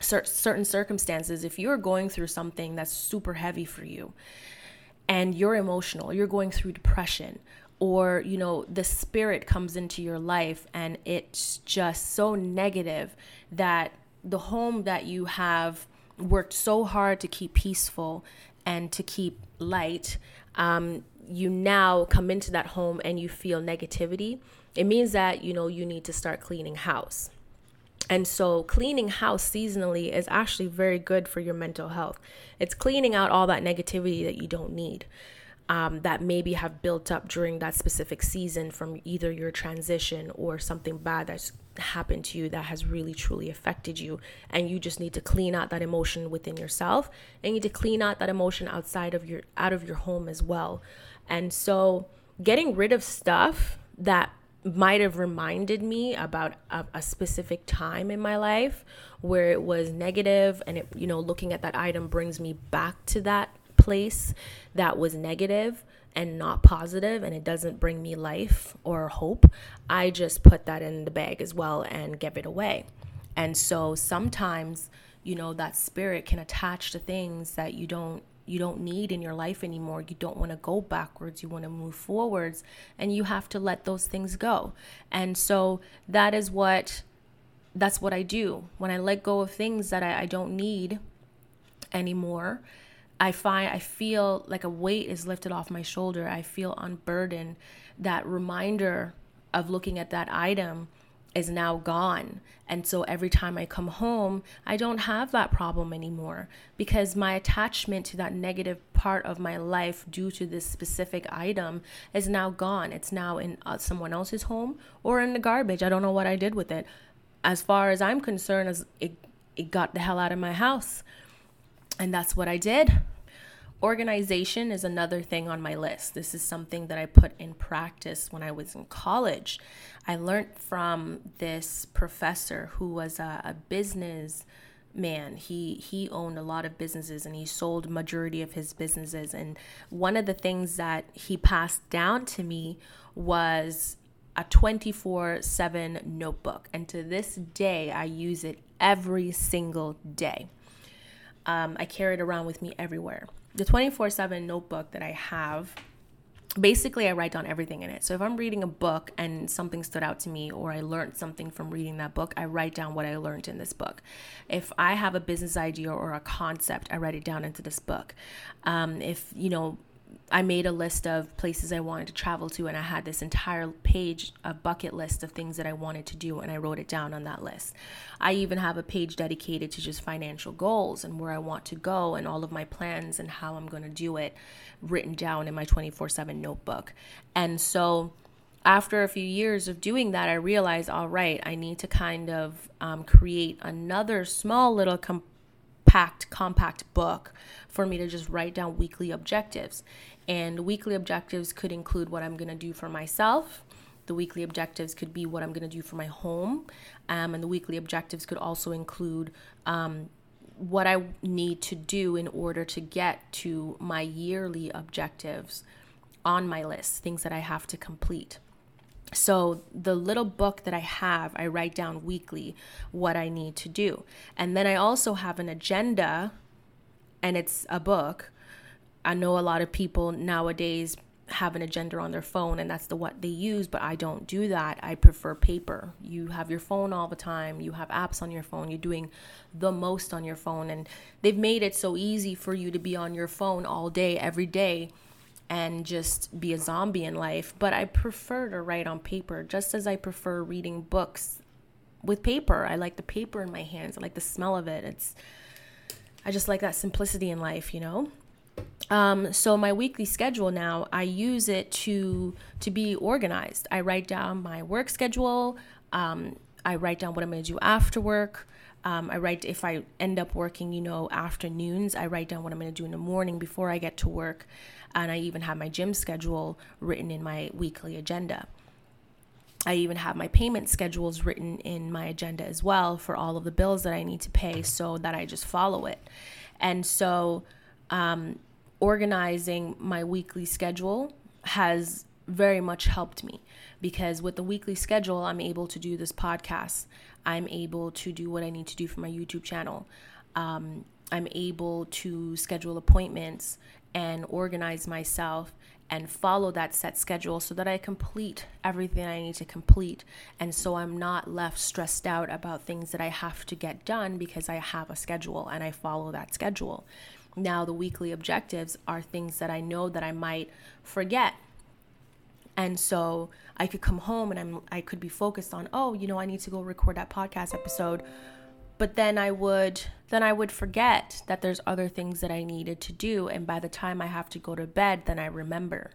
certain 0.00 0.64
circumstances, 0.64 1.44
if 1.44 1.58
you're 1.58 1.76
going 1.76 2.08
through 2.08 2.26
something 2.26 2.74
that's 2.74 2.92
super 2.92 3.34
heavy 3.34 3.64
for 3.64 3.84
you 3.84 4.12
and 5.08 5.34
you're 5.34 5.54
emotional, 5.54 6.12
you're 6.12 6.26
going 6.26 6.50
through 6.50 6.72
depression, 6.72 7.38
or 7.80 8.22
you 8.24 8.38
know 8.38 8.64
the 8.64 8.84
spirit 8.84 9.46
comes 9.46 9.76
into 9.76 10.02
your 10.02 10.18
life 10.18 10.66
and 10.72 10.96
it's 11.04 11.58
just 11.58 12.14
so 12.14 12.34
negative 12.34 13.16
that 13.50 13.92
the 14.22 14.38
home 14.38 14.84
that 14.84 15.04
you 15.04 15.24
have 15.26 15.86
worked 16.18 16.52
so 16.52 16.84
hard 16.84 17.20
to 17.20 17.28
keep 17.28 17.52
peaceful 17.54 18.24
and 18.64 18.92
to 18.92 19.02
keep 19.02 19.38
light 19.58 20.16
um, 20.54 21.04
you 21.28 21.50
now 21.50 22.04
come 22.04 22.30
into 22.30 22.50
that 22.50 22.68
home 22.68 23.00
and 23.04 23.18
you 23.18 23.28
feel 23.28 23.60
negativity 23.60 24.38
it 24.76 24.84
means 24.84 25.12
that 25.12 25.42
you 25.42 25.52
know 25.52 25.66
you 25.66 25.84
need 25.84 26.04
to 26.04 26.12
start 26.12 26.40
cleaning 26.40 26.76
house 26.76 27.28
and 28.10 28.26
so, 28.28 28.62
cleaning 28.64 29.08
house 29.08 29.48
seasonally 29.48 30.12
is 30.12 30.26
actually 30.30 30.68
very 30.68 30.98
good 30.98 31.26
for 31.26 31.40
your 31.40 31.54
mental 31.54 31.90
health. 31.90 32.20
It's 32.60 32.74
cleaning 32.74 33.14
out 33.14 33.30
all 33.30 33.46
that 33.46 33.62
negativity 33.62 34.24
that 34.24 34.36
you 34.36 34.46
don't 34.46 34.72
need, 34.72 35.06
um, 35.70 36.00
that 36.00 36.20
maybe 36.20 36.52
have 36.52 36.82
built 36.82 37.10
up 37.10 37.28
during 37.28 37.60
that 37.60 37.74
specific 37.74 38.22
season 38.22 38.70
from 38.70 39.00
either 39.04 39.32
your 39.32 39.50
transition 39.50 40.30
or 40.34 40.58
something 40.58 40.98
bad 40.98 41.28
that's 41.28 41.52
happened 41.78 42.26
to 42.26 42.38
you 42.38 42.48
that 42.50 42.66
has 42.66 42.84
really 42.84 43.14
truly 43.14 43.48
affected 43.48 43.98
you. 43.98 44.20
And 44.50 44.68
you 44.68 44.78
just 44.78 45.00
need 45.00 45.14
to 45.14 45.22
clean 45.22 45.54
out 45.54 45.70
that 45.70 45.80
emotion 45.80 46.30
within 46.30 46.58
yourself, 46.58 47.08
and 47.42 47.50
you 47.50 47.54
need 47.54 47.62
to 47.62 47.70
clean 47.70 48.02
out 48.02 48.18
that 48.18 48.28
emotion 48.28 48.68
outside 48.68 49.14
of 49.14 49.24
your 49.24 49.42
out 49.56 49.72
of 49.72 49.84
your 49.84 49.96
home 49.96 50.28
as 50.28 50.42
well. 50.42 50.82
And 51.26 51.54
so, 51.54 52.06
getting 52.42 52.76
rid 52.76 52.92
of 52.92 53.02
stuff 53.02 53.78
that 53.96 54.30
might 54.64 55.00
have 55.00 55.18
reminded 55.18 55.82
me 55.82 56.14
about 56.14 56.54
a, 56.70 56.86
a, 56.94 57.02
specific 57.02 57.64
time 57.66 58.10
in 58.10 58.18
my 58.18 58.36
life 58.36 58.84
where 59.20 59.52
it 59.52 59.60
was 59.60 59.90
negative 59.90 60.62
and 60.66 60.78
it 60.78 60.88
you 60.94 61.06
know 61.06 61.20
looking 61.20 61.52
at 61.52 61.60
that 61.60 61.74
item 61.76 62.08
brings 62.08 62.40
me 62.40 62.54
back 62.70 63.04
to 63.04 63.20
that 63.20 63.54
place 63.76 64.32
that 64.74 64.96
was 64.96 65.14
negative 65.14 65.84
and 66.14 66.38
not 66.38 66.62
positive 66.62 67.22
and 67.22 67.34
it 67.34 67.44
doesn't 67.44 67.80
bring 67.80 68.02
me 68.02 68.14
life 68.14 68.76
or 68.84 69.08
hope. 69.08 69.50
I 69.90 70.10
just 70.10 70.42
put 70.42 70.66
that 70.66 70.80
in 70.80 71.04
the 71.04 71.10
bag 71.10 71.42
as 71.42 71.52
well 71.52 71.82
and 71.82 72.18
give 72.18 72.38
it 72.38 72.46
away. 72.46 72.86
And 73.36 73.56
so 73.56 73.94
sometimes 73.94 74.88
you 75.22 75.34
know 75.34 75.52
that 75.54 75.76
spirit 75.76 76.26
can 76.26 76.38
attach 76.38 76.92
to 76.92 76.98
things 76.98 77.52
that 77.52 77.74
you 77.74 77.86
don't 77.86 78.22
you 78.46 78.58
don't 78.58 78.80
need 78.80 79.10
in 79.10 79.22
your 79.22 79.34
life 79.34 79.64
anymore. 79.64 80.04
You 80.06 80.16
don't 80.18 80.36
want 80.36 80.50
to 80.50 80.56
go 80.56 80.80
backwards. 80.80 81.42
You 81.42 81.48
want 81.48 81.64
to 81.64 81.70
move 81.70 81.94
forwards 81.94 82.62
and 82.98 83.14
you 83.14 83.24
have 83.24 83.48
to 83.50 83.58
let 83.58 83.84
those 83.84 84.06
things 84.06 84.36
go. 84.36 84.72
And 85.10 85.36
so 85.36 85.80
that 86.08 86.34
is 86.34 86.50
what 86.50 87.02
that's 87.74 88.00
what 88.00 88.12
I 88.12 88.22
do. 88.22 88.68
When 88.78 88.90
I 88.90 88.98
let 88.98 89.22
go 89.22 89.40
of 89.40 89.50
things 89.50 89.90
that 89.90 90.02
I, 90.02 90.20
I 90.22 90.26
don't 90.26 90.54
need 90.54 91.00
anymore, 91.92 92.62
I 93.18 93.32
find 93.32 93.70
I 93.70 93.78
feel 93.78 94.44
like 94.46 94.64
a 94.64 94.68
weight 94.68 95.08
is 95.08 95.26
lifted 95.26 95.50
off 95.50 95.70
my 95.70 95.82
shoulder. 95.82 96.28
I 96.28 96.42
feel 96.42 96.74
unburdened. 96.76 97.56
That 97.98 98.26
reminder 98.26 99.14
of 99.52 99.70
looking 99.70 99.98
at 99.98 100.10
that 100.10 100.28
item 100.30 100.88
is 101.34 101.50
now 101.50 101.76
gone. 101.76 102.40
And 102.66 102.86
so 102.86 103.02
every 103.02 103.28
time 103.28 103.58
I 103.58 103.66
come 103.66 103.88
home, 103.88 104.42
I 104.64 104.76
don't 104.76 104.98
have 104.98 105.32
that 105.32 105.52
problem 105.52 105.92
anymore 105.92 106.48
because 106.76 107.14
my 107.14 107.34
attachment 107.34 108.06
to 108.06 108.16
that 108.16 108.32
negative 108.32 108.78
part 108.94 109.24
of 109.26 109.38
my 109.38 109.56
life 109.56 110.06
due 110.10 110.30
to 110.30 110.46
this 110.46 110.64
specific 110.64 111.26
item 111.30 111.82
is 112.14 112.26
now 112.28 112.50
gone. 112.50 112.92
It's 112.92 113.12
now 113.12 113.38
in 113.38 113.58
uh, 113.66 113.76
someone 113.78 114.12
else's 114.12 114.44
home 114.44 114.78
or 115.02 115.20
in 115.20 115.34
the 115.34 115.38
garbage. 115.38 115.82
I 115.82 115.88
don't 115.88 116.02
know 116.02 116.12
what 116.12 116.26
I 116.26 116.36
did 116.36 116.54
with 116.54 116.72
it. 116.72 116.86
As 117.42 117.60
far 117.60 117.90
as 117.90 118.00
I'm 118.00 118.20
concerned, 118.20 118.70
as 118.70 118.86
it, 118.98 119.12
it 119.56 119.70
got 119.70 119.92
the 119.92 120.00
hell 120.00 120.18
out 120.18 120.32
of 120.32 120.38
my 120.38 120.52
house. 120.52 121.02
And 121.98 122.14
that's 122.14 122.34
what 122.34 122.48
I 122.48 122.56
did. 122.56 123.00
Organization 123.82 124.72
is 124.72 124.84
another 124.84 125.20
thing 125.20 125.48
on 125.48 125.60
my 125.60 125.74
list. 125.74 126.14
This 126.14 126.34
is 126.34 126.42
something 126.42 126.86
that 126.86 126.96
I 126.96 127.06
put 127.06 127.32
in 127.38 127.54
practice 127.54 128.32
when 128.32 128.42
I 128.42 128.50
was 128.50 128.74
in 128.74 128.86
college. 128.86 129.58
I 130.06 130.16
learned 130.16 130.56
from 130.56 131.20
this 131.38 131.86
professor 131.86 132.70
who 132.74 132.88
was 132.88 133.18
a, 133.18 133.42
a 133.44 133.54
business 133.54 134.44
man 134.96 135.36
he 135.36 135.74
he 135.74 136.08
owned 136.10 136.38
a 136.38 136.42
lot 136.42 136.64
of 136.64 136.78
businesses 136.78 137.26
and 137.26 137.34
he 137.34 137.44
sold 137.44 137.90
majority 137.90 138.40
of 138.42 138.52
his 138.52 138.72
businesses 138.72 139.34
and 139.34 139.58
one 139.90 140.16
of 140.16 140.24
the 140.24 140.32
things 140.32 140.76
that 140.76 141.04
he 141.12 141.36
passed 141.36 141.88
down 141.90 142.24
to 142.24 142.44
me 142.44 142.78
was 143.14 143.96
a 144.36 144.44
24/7 144.44 146.06
notebook 146.06 146.68
and 146.72 146.88
to 146.88 147.02
this 147.02 147.34
day 147.34 147.90
I 147.90 148.04
use 148.04 148.44
it 148.44 148.60
every 148.80 149.30
single 149.30 149.96
day. 150.14 150.48
Um, 151.46 151.76
I 151.78 151.84
carry 151.84 152.14
it 152.14 152.20
around 152.20 152.46
with 152.46 152.62
me 152.62 152.74
everywhere. 152.78 153.26
The 153.54 153.64
24/7 153.64 154.46
notebook 154.46 154.90
that 154.92 155.02
I 155.02 155.12
have 155.12 155.74
basically 156.58 157.08
I 157.08 157.12
write 157.12 157.32
down 157.32 157.46
everything 157.46 157.82
in 157.82 157.90
it. 157.90 158.04
So 158.04 158.14
if 158.14 158.22
I'm 158.22 158.36
reading 158.36 158.62
a 158.62 158.66
book 158.66 159.10
and 159.18 159.50
something 159.50 159.82
stood 159.82 160.02
out 160.02 160.20
to 160.20 160.28
me 160.28 160.50
or 160.50 160.72
I 160.72 160.80
learned 160.80 161.16
something 161.16 161.50
from 161.50 161.70
reading 161.70 161.96
that 161.98 162.14
book, 162.14 162.32
I 162.36 162.44
write 162.44 162.74
down 162.74 162.94
what 162.94 163.06
I 163.06 163.16
learned 163.16 163.48
in 163.48 163.58
this 163.58 163.72
book. 163.72 164.02
If 164.48 164.72
I 164.78 164.94
have 164.94 165.14
a 165.14 165.20
business 165.20 165.56
idea 165.56 165.92
or 165.92 166.12
a 166.12 166.20
concept, 166.20 166.88
I 166.92 166.96
write 166.98 167.14
it 167.14 167.24
down 167.24 167.44
into 167.44 167.62
this 167.62 167.78
book. 167.78 168.14
Um, 168.64 169.02
if 169.02 169.32
you 169.34 169.50
know 169.50 169.78
I 170.30 170.42
made 170.42 170.66
a 170.66 170.72
list 170.72 171.06
of 171.06 171.36
places 171.36 171.72
I 171.72 171.80
wanted 171.80 172.08
to 172.08 172.12
travel 172.12 172.48
to, 172.50 172.66
and 172.66 172.76
I 172.76 172.82
had 172.82 173.04
this 173.04 173.22
entire 173.22 173.68
page, 173.68 174.32
a 174.42 174.54
bucket 174.54 174.94
list 174.94 175.22
of 175.22 175.32
things 175.32 175.56
that 175.56 175.66
I 175.66 175.72
wanted 175.72 176.06
to 176.06 176.16
do, 176.16 176.40
and 176.40 176.50
I 176.50 176.56
wrote 176.56 176.78
it 176.78 176.88
down 176.88 177.14
on 177.14 177.24
that 177.24 177.42
list. 177.42 177.74
I 178.20 178.32
even 178.32 178.58
have 178.58 178.76
a 178.76 178.82
page 178.82 179.16
dedicated 179.16 179.70
to 179.72 179.80
just 179.80 180.02
financial 180.02 180.52
goals 180.52 181.04
and 181.04 181.20
where 181.20 181.32
I 181.32 181.38
want 181.38 181.64
to 181.66 181.76
go, 181.76 182.14
and 182.14 182.26
all 182.26 182.44
of 182.44 182.52
my 182.52 182.64
plans 182.64 183.18
and 183.18 183.30
how 183.30 183.54
I'm 183.54 183.66
going 183.66 183.82
to 183.82 183.88
do 183.88 184.16
it 184.16 184.34
written 184.82 185.14
down 185.14 185.48
in 185.48 185.54
my 185.54 185.64
24 185.64 186.08
7 186.08 186.40
notebook. 186.40 186.92
And 187.34 187.60
so, 187.60 188.12
after 188.64 189.02
a 189.02 189.08
few 189.08 189.24
years 189.24 189.68
of 189.68 189.80
doing 189.80 190.12
that, 190.12 190.28
I 190.28 190.34
realized, 190.34 190.88
all 190.88 191.08
right, 191.08 191.40
I 191.44 191.54
need 191.54 191.78
to 191.80 191.86
kind 191.86 192.30
of 192.30 192.70
um, 192.80 193.04
create 193.04 193.58
another 193.60 194.24
small 194.24 194.74
little 194.74 194.96
compact, 195.94 196.28
compact 196.28 196.92
book 196.92 197.32
for 197.68 197.86
me 197.86 197.96
to 197.96 198.08
just 198.08 198.28
write 198.28 198.52
down 198.52 198.76
weekly 198.76 199.12
objectives. 199.12 199.84
And 200.26 200.60
weekly 200.60 200.96
objectives 200.96 201.52
could 201.52 201.70
include 201.70 202.08
what 202.08 202.24
I'm 202.24 202.36
going 202.36 202.48
to 202.48 202.56
do 202.56 202.72
for 202.72 202.88
myself. 202.88 203.62
The 204.06 204.14
weekly 204.14 204.42
objectives 204.42 204.92
could 204.92 205.14
be 205.14 205.24
what 205.24 205.44
I'm 205.44 205.52
going 205.52 205.68
to 205.68 205.76
do 205.76 205.82
for 205.82 205.94
my 205.94 206.06
home. 206.06 206.66
Um, 207.08 207.32
and 207.32 207.40
the 207.40 207.46
weekly 207.46 207.76
objectives 207.76 208.26
could 208.26 208.38
also 208.38 208.72
include 208.72 209.30
um, 209.66 210.08
what 210.56 210.88
I 210.88 211.00
need 211.22 211.62
to 211.62 211.76
do 211.76 212.16
in 212.16 212.26
order 212.26 212.64
to 212.64 212.80
get 212.80 213.32
to 213.44 213.76
my 213.78 214.00
yearly 214.00 214.72
objectives 214.74 215.62
on 216.24 216.48
my 216.48 216.64
list, 216.64 217.04
things 217.04 217.22
that 217.22 217.32
I 217.32 217.38
have 217.38 217.68
to 217.68 217.76
complete. 217.76 218.40
So, 219.12 219.62
the 219.72 219.94
little 219.94 220.24
book 220.24 220.64
that 220.64 220.74
I 220.74 220.80
have, 220.80 221.32
I 221.36 221.46
write 221.46 221.74
down 221.74 222.04
weekly 222.04 222.56
what 222.90 223.16
I 223.16 223.28
need 223.28 223.54
to 223.56 223.68
do. 223.68 224.04
And 224.36 224.56
then 224.56 224.66
I 224.66 224.74
also 224.74 225.14
have 225.14 225.38
an 225.38 225.48
agenda, 225.48 226.32
and 227.22 227.36
it's 227.36 227.64
a 227.68 227.78
book 227.78 228.32
I 229.04 229.14
know 229.14 229.38
a 229.38 229.40
lot 229.40 229.60
of 229.60 229.70
people 229.70 230.12
nowadays 230.12 230.96
have 231.26 231.56
an 231.56 231.62
agenda 231.62 231.98
on 231.98 232.10
their 232.10 232.22
phone 232.22 232.58
and 232.58 232.70
that's 232.70 232.86
the 232.86 232.96
what 232.96 233.22
they 233.22 233.28
use 233.28 233.66
but 233.66 233.80
I 233.80 233.94
don't 233.94 234.26
do 234.26 234.48
that. 234.48 234.78
I 234.82 234.94
prefer 234.94 235.34
paper. 235.34 235.94
You 236.02 236.28
have 236.28 236.50
your 236.50 236.60
phone 236.60 236.92
all 236.92 237.08
the 237.08 237.16
time. 237.16 237.60
You 237.60 237.72
have 237.72 237.88
apps 237.88 238.20
on 238.20 238.30
your 238.30 238.42
phone. 238.42 238.70
You're 238.70 238.78
doing 238.78 239.10
the 239.54 239.72
most 239.72 240.12
on 240.12 240.24
your 240.24 240.36
phone 240.36 240.68
and 240.68 240.88
they've 241.22 241.36
made 241.36 241.62
it 241.62 241.74
so 241.74 241.96
easy 241.96 242.34
for 242.34 242.52
you 242.52 242.70
to 242.70 242.78
be 242.78 242.94
on 242.94 243.14
your 243.14 243.28
phone 243.28 243.64
all 243.64 243.88
day 243.88 244.18
every 244.18 244.46
day 244.46 244.90
and 245.50 245.84
just 245.84 246.38
be 246.40 246.52
a 246.52 246.58
zombie 246.58 247.04
in 247.04 247.14
life, 247.14 247.54
but 247.58 247.72
I 247.72 247.84
prefer 247.84 248.48
to 248.48 248.62
write 248.62 248.86
on 248.86 248.98
paper 248.98 249.42
just 249.42 249.74
as 249.74 249.86
I 249.86 249.96
prefer 249.96 250.42
reading 250.42 250.82
books 250.82 251.40
with 252.02 252.22
paper. 252.22 252.66
I 252.66 252.76
like 252.76 252.96
the 252.96 253.02
paper 253.02 253.42
in 253.42 253.52
my 253.52 253.62
hands. 253.62 253.98
I 253.98 254.00
like 254.00 254.14
the 254.14 254.20
smell 254.20 254.56
of 254.56 254.68
it. 254.68 254.84
It's 254.84 255.14
I 256.24 256.30
just 256.30 256.48
like 256.48 256.60
that 256.60 256.74
simplicity 256.74 257.30
in 257.30 257.38
life, 257.38 257.74
you 257.74 257.80
know? 257.80 258.08
Um, 258.90 259.32
so 259.32 259.56
my 259.56 259.72
weekly 259.72 260.04
schedule 260.04 260.50
now, 260.50 260.86
I 260.92 261.02
use 261.02 261.48
it 261.48 261.70
to 261.72 262.34
to 262.60 262.70
be 262.70 262.94
organized. 262.94 263.66
I 263.70 263.80
write 263.80 264.06
down 264.06 264.42
my 264.42 264.62
work 264.62 264.88
schedule. 264.88 265.56
Um, 265.92 266.36
I 266.64 266.76
write 266.76 266.98
down 266.98 267.14
what 267.14 267.22
I'm 267.22 267.30
going 267.30 267.42
to 267.42 267.52
do 267.52 267.58
after 267.60 268.00
work. 268.00 268.48
Um, 268.84 269.10
I 269.10 269.16
write 269.16 269.44
if 269.44 269.64
I 269.64 269.82
end 269.98 270.18
up 270.18 270.34
working, 270.34 270.72
you 270.72 270.82
know, 270.82 271.08
afternoons. 271.10 271.94
I 271.94 272.06
write 272.06 272.28
down 272.28 272.42
what 272.42 272.52
I'm 272.52 272.58
going 272.58 272.72
to 272.72 272.82
do 272.82 272.84
in 272.84 272.90
the 272.90 272.98
morning 272.98 273.38
before 273.38 273.70
I 273.70 273.78
get 273.78 273.96
to 273.98 274.08
work, 274.08 274.46
and 274.94 275.10
I 275.10 275.18
even 275.18 275.42
have 275.42 275.56
my 275.56 275.68
gym 275.68 275.94
schedule 275.94 276.58
written 276.80 277.10
in 277.10 277.22
my 277.22 277.50
weekly 277.54 277.96
agenda. 277.96 278.46
I 279.66 279.76
even 279.76 279.96
have 279.96 280.16
my 280.16 280.28
payment 280.28 280.68
schedules 280.68 281.24
written 281.24 281.58
in 281.60 281.90
my 281.90 282.04
agenda 282.04 282.44
as 282.44 282.62
well 282.62 282.98
for 282.98 283.16
all 283.16 283.38
of 283.38 283.44
the 283.44 283.50
bills 283.50 283.84
that 283.84 283.94
I 283.94 284.02
need 284.02 284.20
to 284.20 284.30
pay, 284.30 284.60
so 284.60 284.98
that 284.98 285.14
I 285.14 285.24
just 285.24 285.46
follow 285.46 285.86
it. 285.86 286.10
And 286.60 286.84
so 286.84 287.44
um, 287.88 288.38
organizing 288.80 289.76
my 289.78 290.04
weekly 290.04 290.44
schedule 290.44 291.14
has 291.44 292.04
very 292.26 292.60
much 292.60 292.86
helped 292.86 293.22
me 293.22 293.40
because 293.80 294.22
with 294.22 294.36
the 294.36 294.42
weekly 294.42 294.74
schedule, 294.74 295.24
I'm 295.24 295.40
able 295.40 295.66
to 295.66 295.78
do 295.78 295.96
this 295.96 296.12
podcast. 296.12 296.86
I'm 297.26 297.48
able 297.48 297.90
to 297.92 298.12
do 298.12 298.30
what 298.30 298.42
I 298.42 298.50
need 298.50 298.66
to 298.68 298.76
do 298.76 298.86
for 298.86 299.00
my 299.00 299.10
YouTube 299.10 299.42
channel. 299.42 299.86
Um, 300.34 300.84
I'm 301.12 301.28
able 301.32 301.86
to 301.86 302.36
schedule 302.36 302.76
appointments 302.76 303.58
and 303.94 304.24
organize 304.28 304.88
myself 304.88 305.54
and 305.90 306.10
follow 306.10 306.50
that 306.50 306.74
set 306.74 306.96
schedule 306.96 307.40
so 307.40 307.54
that 307.54 307.68
I 307.68 307.78
complete 307.78 308.46
everything 308.64 309.06
I 309.06 309.20
need 309.20 309.34
to 309.36 309.44
complete. 309.44 310.02
And 310.40 310.54
so 310.54 310.76
I'm 310.76 310.98
not 310.98 311.30
left 311.30 311.58
stressed 311.58 312.06
out 312.06 312.32
about 312.32 312.62
things 312.62 312.90
that 312.92 313.00
I 313.00 313.08
have 313.08 313.44
to 313.46 313.54
get 313.54 313.84
done 313.84 314.16
because 314.16 314.48
I 314.48 314.56
have 314.56 314.90
a 314.90 314.96
schedule 314.96 315.46
and 315.48 315.62
I 315.62 315.70
follow 315.70 316.10
that 316.12 316.34
schedule. 316.34 316.84
Now, 317.36 317.64
the 317.64 317.72
weekly 317.72 318.12
objectives 318.12 318.76
are 318.86 319.02
things 319.02 319.38
that 319.38 319.50
I 319.50 319.60
know 319.60 319.88
that 319.88 320.02
I 320.02 320.12
might 320.12 320.50
forget. 320.82 321.34
And 322.56 322.78
so 322.78 323.30
I 323.56 323.66
could 323.66 323.80
come 323.80 323.98
home 323.98 324.30
and 324.30 324.38
I'm 324.38 324.60
I 324.70 324.80
could 324.80 325.00
be 325.00 325.08
focused 325.08 325.54
on, 325.54 325.68
oh, 325.72 325.94
you 325.94 326.06
know, 326.06 326.18
I 326.18 326.26
need 326.26 326.40
to 326.40 326.50
go 326.50 326.60
record 326.60 326.96
that 326.96 327.10
podcast 327.10 327.54
episode. 327.54 328.02
But 328.78 328.96
then 328.96 329.18
I 329.18 329.30
would 329.30 329.80
then 330.10 330.22
I 330.22 330.32
would 330.32 330.52
forget 330.52 331.22
that 331.26 331.42
there's 331.42 331.60
other 331.66 331.88
things 331.88 332.20
that 332.20 332.30
I 332.30 332.44
needed 332.44 332.80
to 332.82 332.92
do 332.92 333.28
and 333.28 333.46
by 333.46 333.58
the 333.58 333.68
time 333.68 334.00
I 334.00 334.06
have 334.06 334.28
to 334.30 334.38
go 334.38 334.54
to 334.54 334.66
bed, 334.66 335.02
then 335.06 335.18
I 335.18 335.26
remember. 335.26 335.92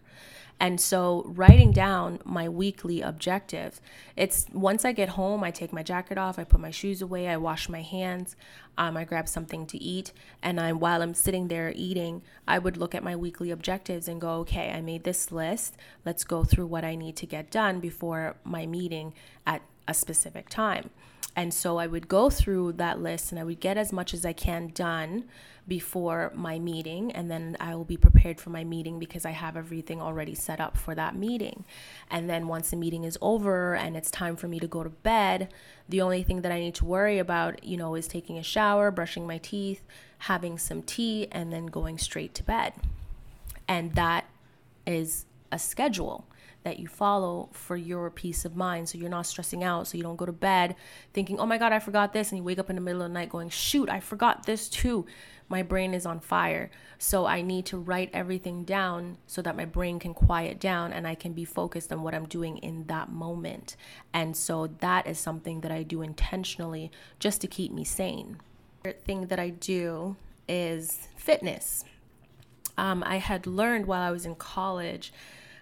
And 0.60 0.78
so 0.78 1.24
writing 1.26 1.72
down 1.72 2.20
my 2.22 2.46
weekly 2.46 3.00
objectives, 3.00 3.80
it's 4.14 4.46
once 4.52 4.84
I 4.84 4.92
get 4.92 5.08
home, 5.08 5.42
I 5.42 5.50
take 5.50 5.72
my 5.72 5.82
jacket 5.82 6.18
off, 6.18 6.38
I 6.38 6.44
put 6.44 6.60
my 6.60 6.70
shoes 6.70 7.00
away, 7.00 7.28
I 7.28 7.38
wash 7.38 7.70
my 7.70 7.80
hands, 7.80 8.36
um, 8.76 8.94
I 8.94 9.04
grab 9.04 9.26
something 9.26 9.66
to 9.68 9.82
eat, 9.82 10.12
and 10.42 10.60
I 10.60 10.74
while 10.74 11.00
I'm 11.00 11.14
sitting 11.14 11.48
there 11.48 11.72
eating, 11.74 12.20
I 12.46 12.58
would 12.58 12.76
look 12.76 12.94
at 12.94 13.02
my 13.02 13.16
weekly 13.16 13.50
objectives 13.50 14.06
and 14.06 14.20
go, 14.20 14.32
okay, 14.40 14.70
I 14.70 14.82
made 14.82 15.04
this 15.04 15.32
list. 15.32 15.78
Let's 16.04 16.24
go 16.24 16.44
through 16.44 16.66
what 16.66 16.84
I 16.84 16.94
need 16.94 17.16
to 17.16 17.26
get 17.26 17.50
done 17.50 17.80
before 17.80 18.36
my 18.44 18.66
meeting 18.66 19.14
at 19.46 19.62
a 19.88 19.94
specific 19.94 20.50
time. 20.50 20.90
And 21.40 21.54
so 21.54 21.78
I 21.78 21.86
would 21.86 22.06
go 22.06 22.28
through 22.28 22.72
that 22.72 23.00
list 23.00 23.32
and 23.32 23.40
I 23.40 23.44
would 23.44 23.60
get 23.60 23.78
as 23.78 23.94
much 23.94 24.12
as 24.12 24.26
I 24.26 24.34
can 24.34 24.72
done 24.74 25.24
before 25.66 26.32
my 26.34 26.58
meeting. 26.58 27.12
And 27.12 27.30
then 27.30 27.56
I 27.58 27.74
will 27.74 27.86
be 27.86 27.96
prepared 27.96 28.38
for 28.38 28.50
my 28.50 28.62
meeting 28.62 28.98
because 28.98 29.24
I 29.24 29.30
have 29.30 29.56
everything 29.56 30.02
already 30.02 30.34
set 30.34 30.60
up 30.60 30.76
for 30.76 30.94
that 30.94 31.16
meeting. 31.16 31.64
And 32.10 32.28
then 32.28 32.46
once 32.46 32.68
the 32.68 32.76
meeting 32.76 33.04
is 33.04 33.16
over 33.22 33.74
and 33.74 33.96
it's 33.96 34.10
time 34.10 34.36
for 34.36 34.48
me 34.48 34.60
to 34.60 34.66
go 34.66 34.82
to 34.82 34.90
bed, 34.90 35.50
the 35.88 36.02
only 36.02 36.22
thing 36.22 36.42
that 36.42 36.52
I 36.52 36.60
need 36.60 36.74
to 36.74 36.84
worry 36.84 37.18
about, 37.18 37.64
you 37.64 37.78
know, 37.78 37.94
is 37.94 38.06
taking 38.06 38.36
a 38.36 38.42
shower, 38.42 38.90
brushing 38.90 39.26
my 39.26 39.38
teeth, 39.38 39.82
having 40.18 40.58
some 40.58 40.82
tea, 40.82 41.26
and 41.32 41.50
then 41.50 41.68
going 41.68 41.96
straight 41.96 42.34
to 42.34 42.42
bed. 42.42 42.74
And 43.66 43.94
that 43.94 44.26
is 44.86 45.24
a 45.50 45.58
schedule 45.58 46.26
that 46.62 46.78
you 46.78 46.86
follow 46.86 47.48
for 47.52 47.76
your 47.76 48.10
peace 48.10 48.44
of 48.44 48.56
mind. 48.56 48.88
So 48.88 48.98
you're 48.98 49.08
not 49.08 49.26
stressing 49.26 49.64
out 49.64 49.86
so 49.86 49.96
you 49.96 50.02
don't 50.02 50.16
go 50.16 50.26
to 50.26 50.32
bed 50.32 50.76
thinking 51.12 51.38
oh 51.38 51.46
my 51.46 51.58
god 51.58 51.72
i 51.72 51.78
forgot 51.78 52.12
this 52.12 52.30
and 52.30 52.38
you 52.38 52.44
wake 52.44 52.58
up 52.58 52.70
in 52.70 52.76
the 52.76 52.82
middle 52.82 53.02
of 53.02 53.08
the 53.08 53.14
night 53.14 53.30
going 53.30 53.48
shoot 53.48 53.88
i 53.88 54.00
forgot 54.00 54.46
this 54.46 54.68
too. 54.68 55.06
My 55.48 55.64
brain 55.64 55.94
is 55.94 56.06
on 56.06 56.20
fire. 56.20 56.70
So 56.98 57.26
i 57.26 57.42
need 57.42 57.66
to 57.66 57.78
write 57.78 58.10
everything 58.12 58.64
down 58.64 59.18
so 59.26 59.42
that 59.42 59.56
my 59.56 59.64
brain 59.64 59.98
can 59.98 60.14
quiet 60.14 60.60
down 60.60 60.92
and 60.92 61.06
i 61.06 61.14
can 61.14 61.32
be 61.32 61.44
focused 61.44 61.92
on 61.92 62.02
what 62.02 62.14
i'm 62.14 62.26
doing 62.26 62.58
in 62.58 62.86
that 62.86 63.10
moment. 63.10 63.76
And 64.12 64.36
so 64.36 64.66
that 64.78 65.06
is 65.06 65.18
something 65.18 65.60
that 65.62 65.72
i 65.72 65.82
do 65.82 66.02
intentionally 66.02 66.90
just 67.18 67.40
to 67.40 67.46
keep 67.46 67.72
me 67.72 67.84
sane. 67.84 68.38
Thing 69.04 69.26
that 69.26 69.38
i 69.38 69.50
do 69.50 70.16
is 70.48 71.08
fitness. 71.16 71.84
Um, 72.76 73.02
i 73.04 73.16
had 73.16 73.46
learned 73.46 73.86
while 73.86 74.02
i 74.02 74.10
was 74.10 74.24
in 74.24 74.34
college 74.36 75.12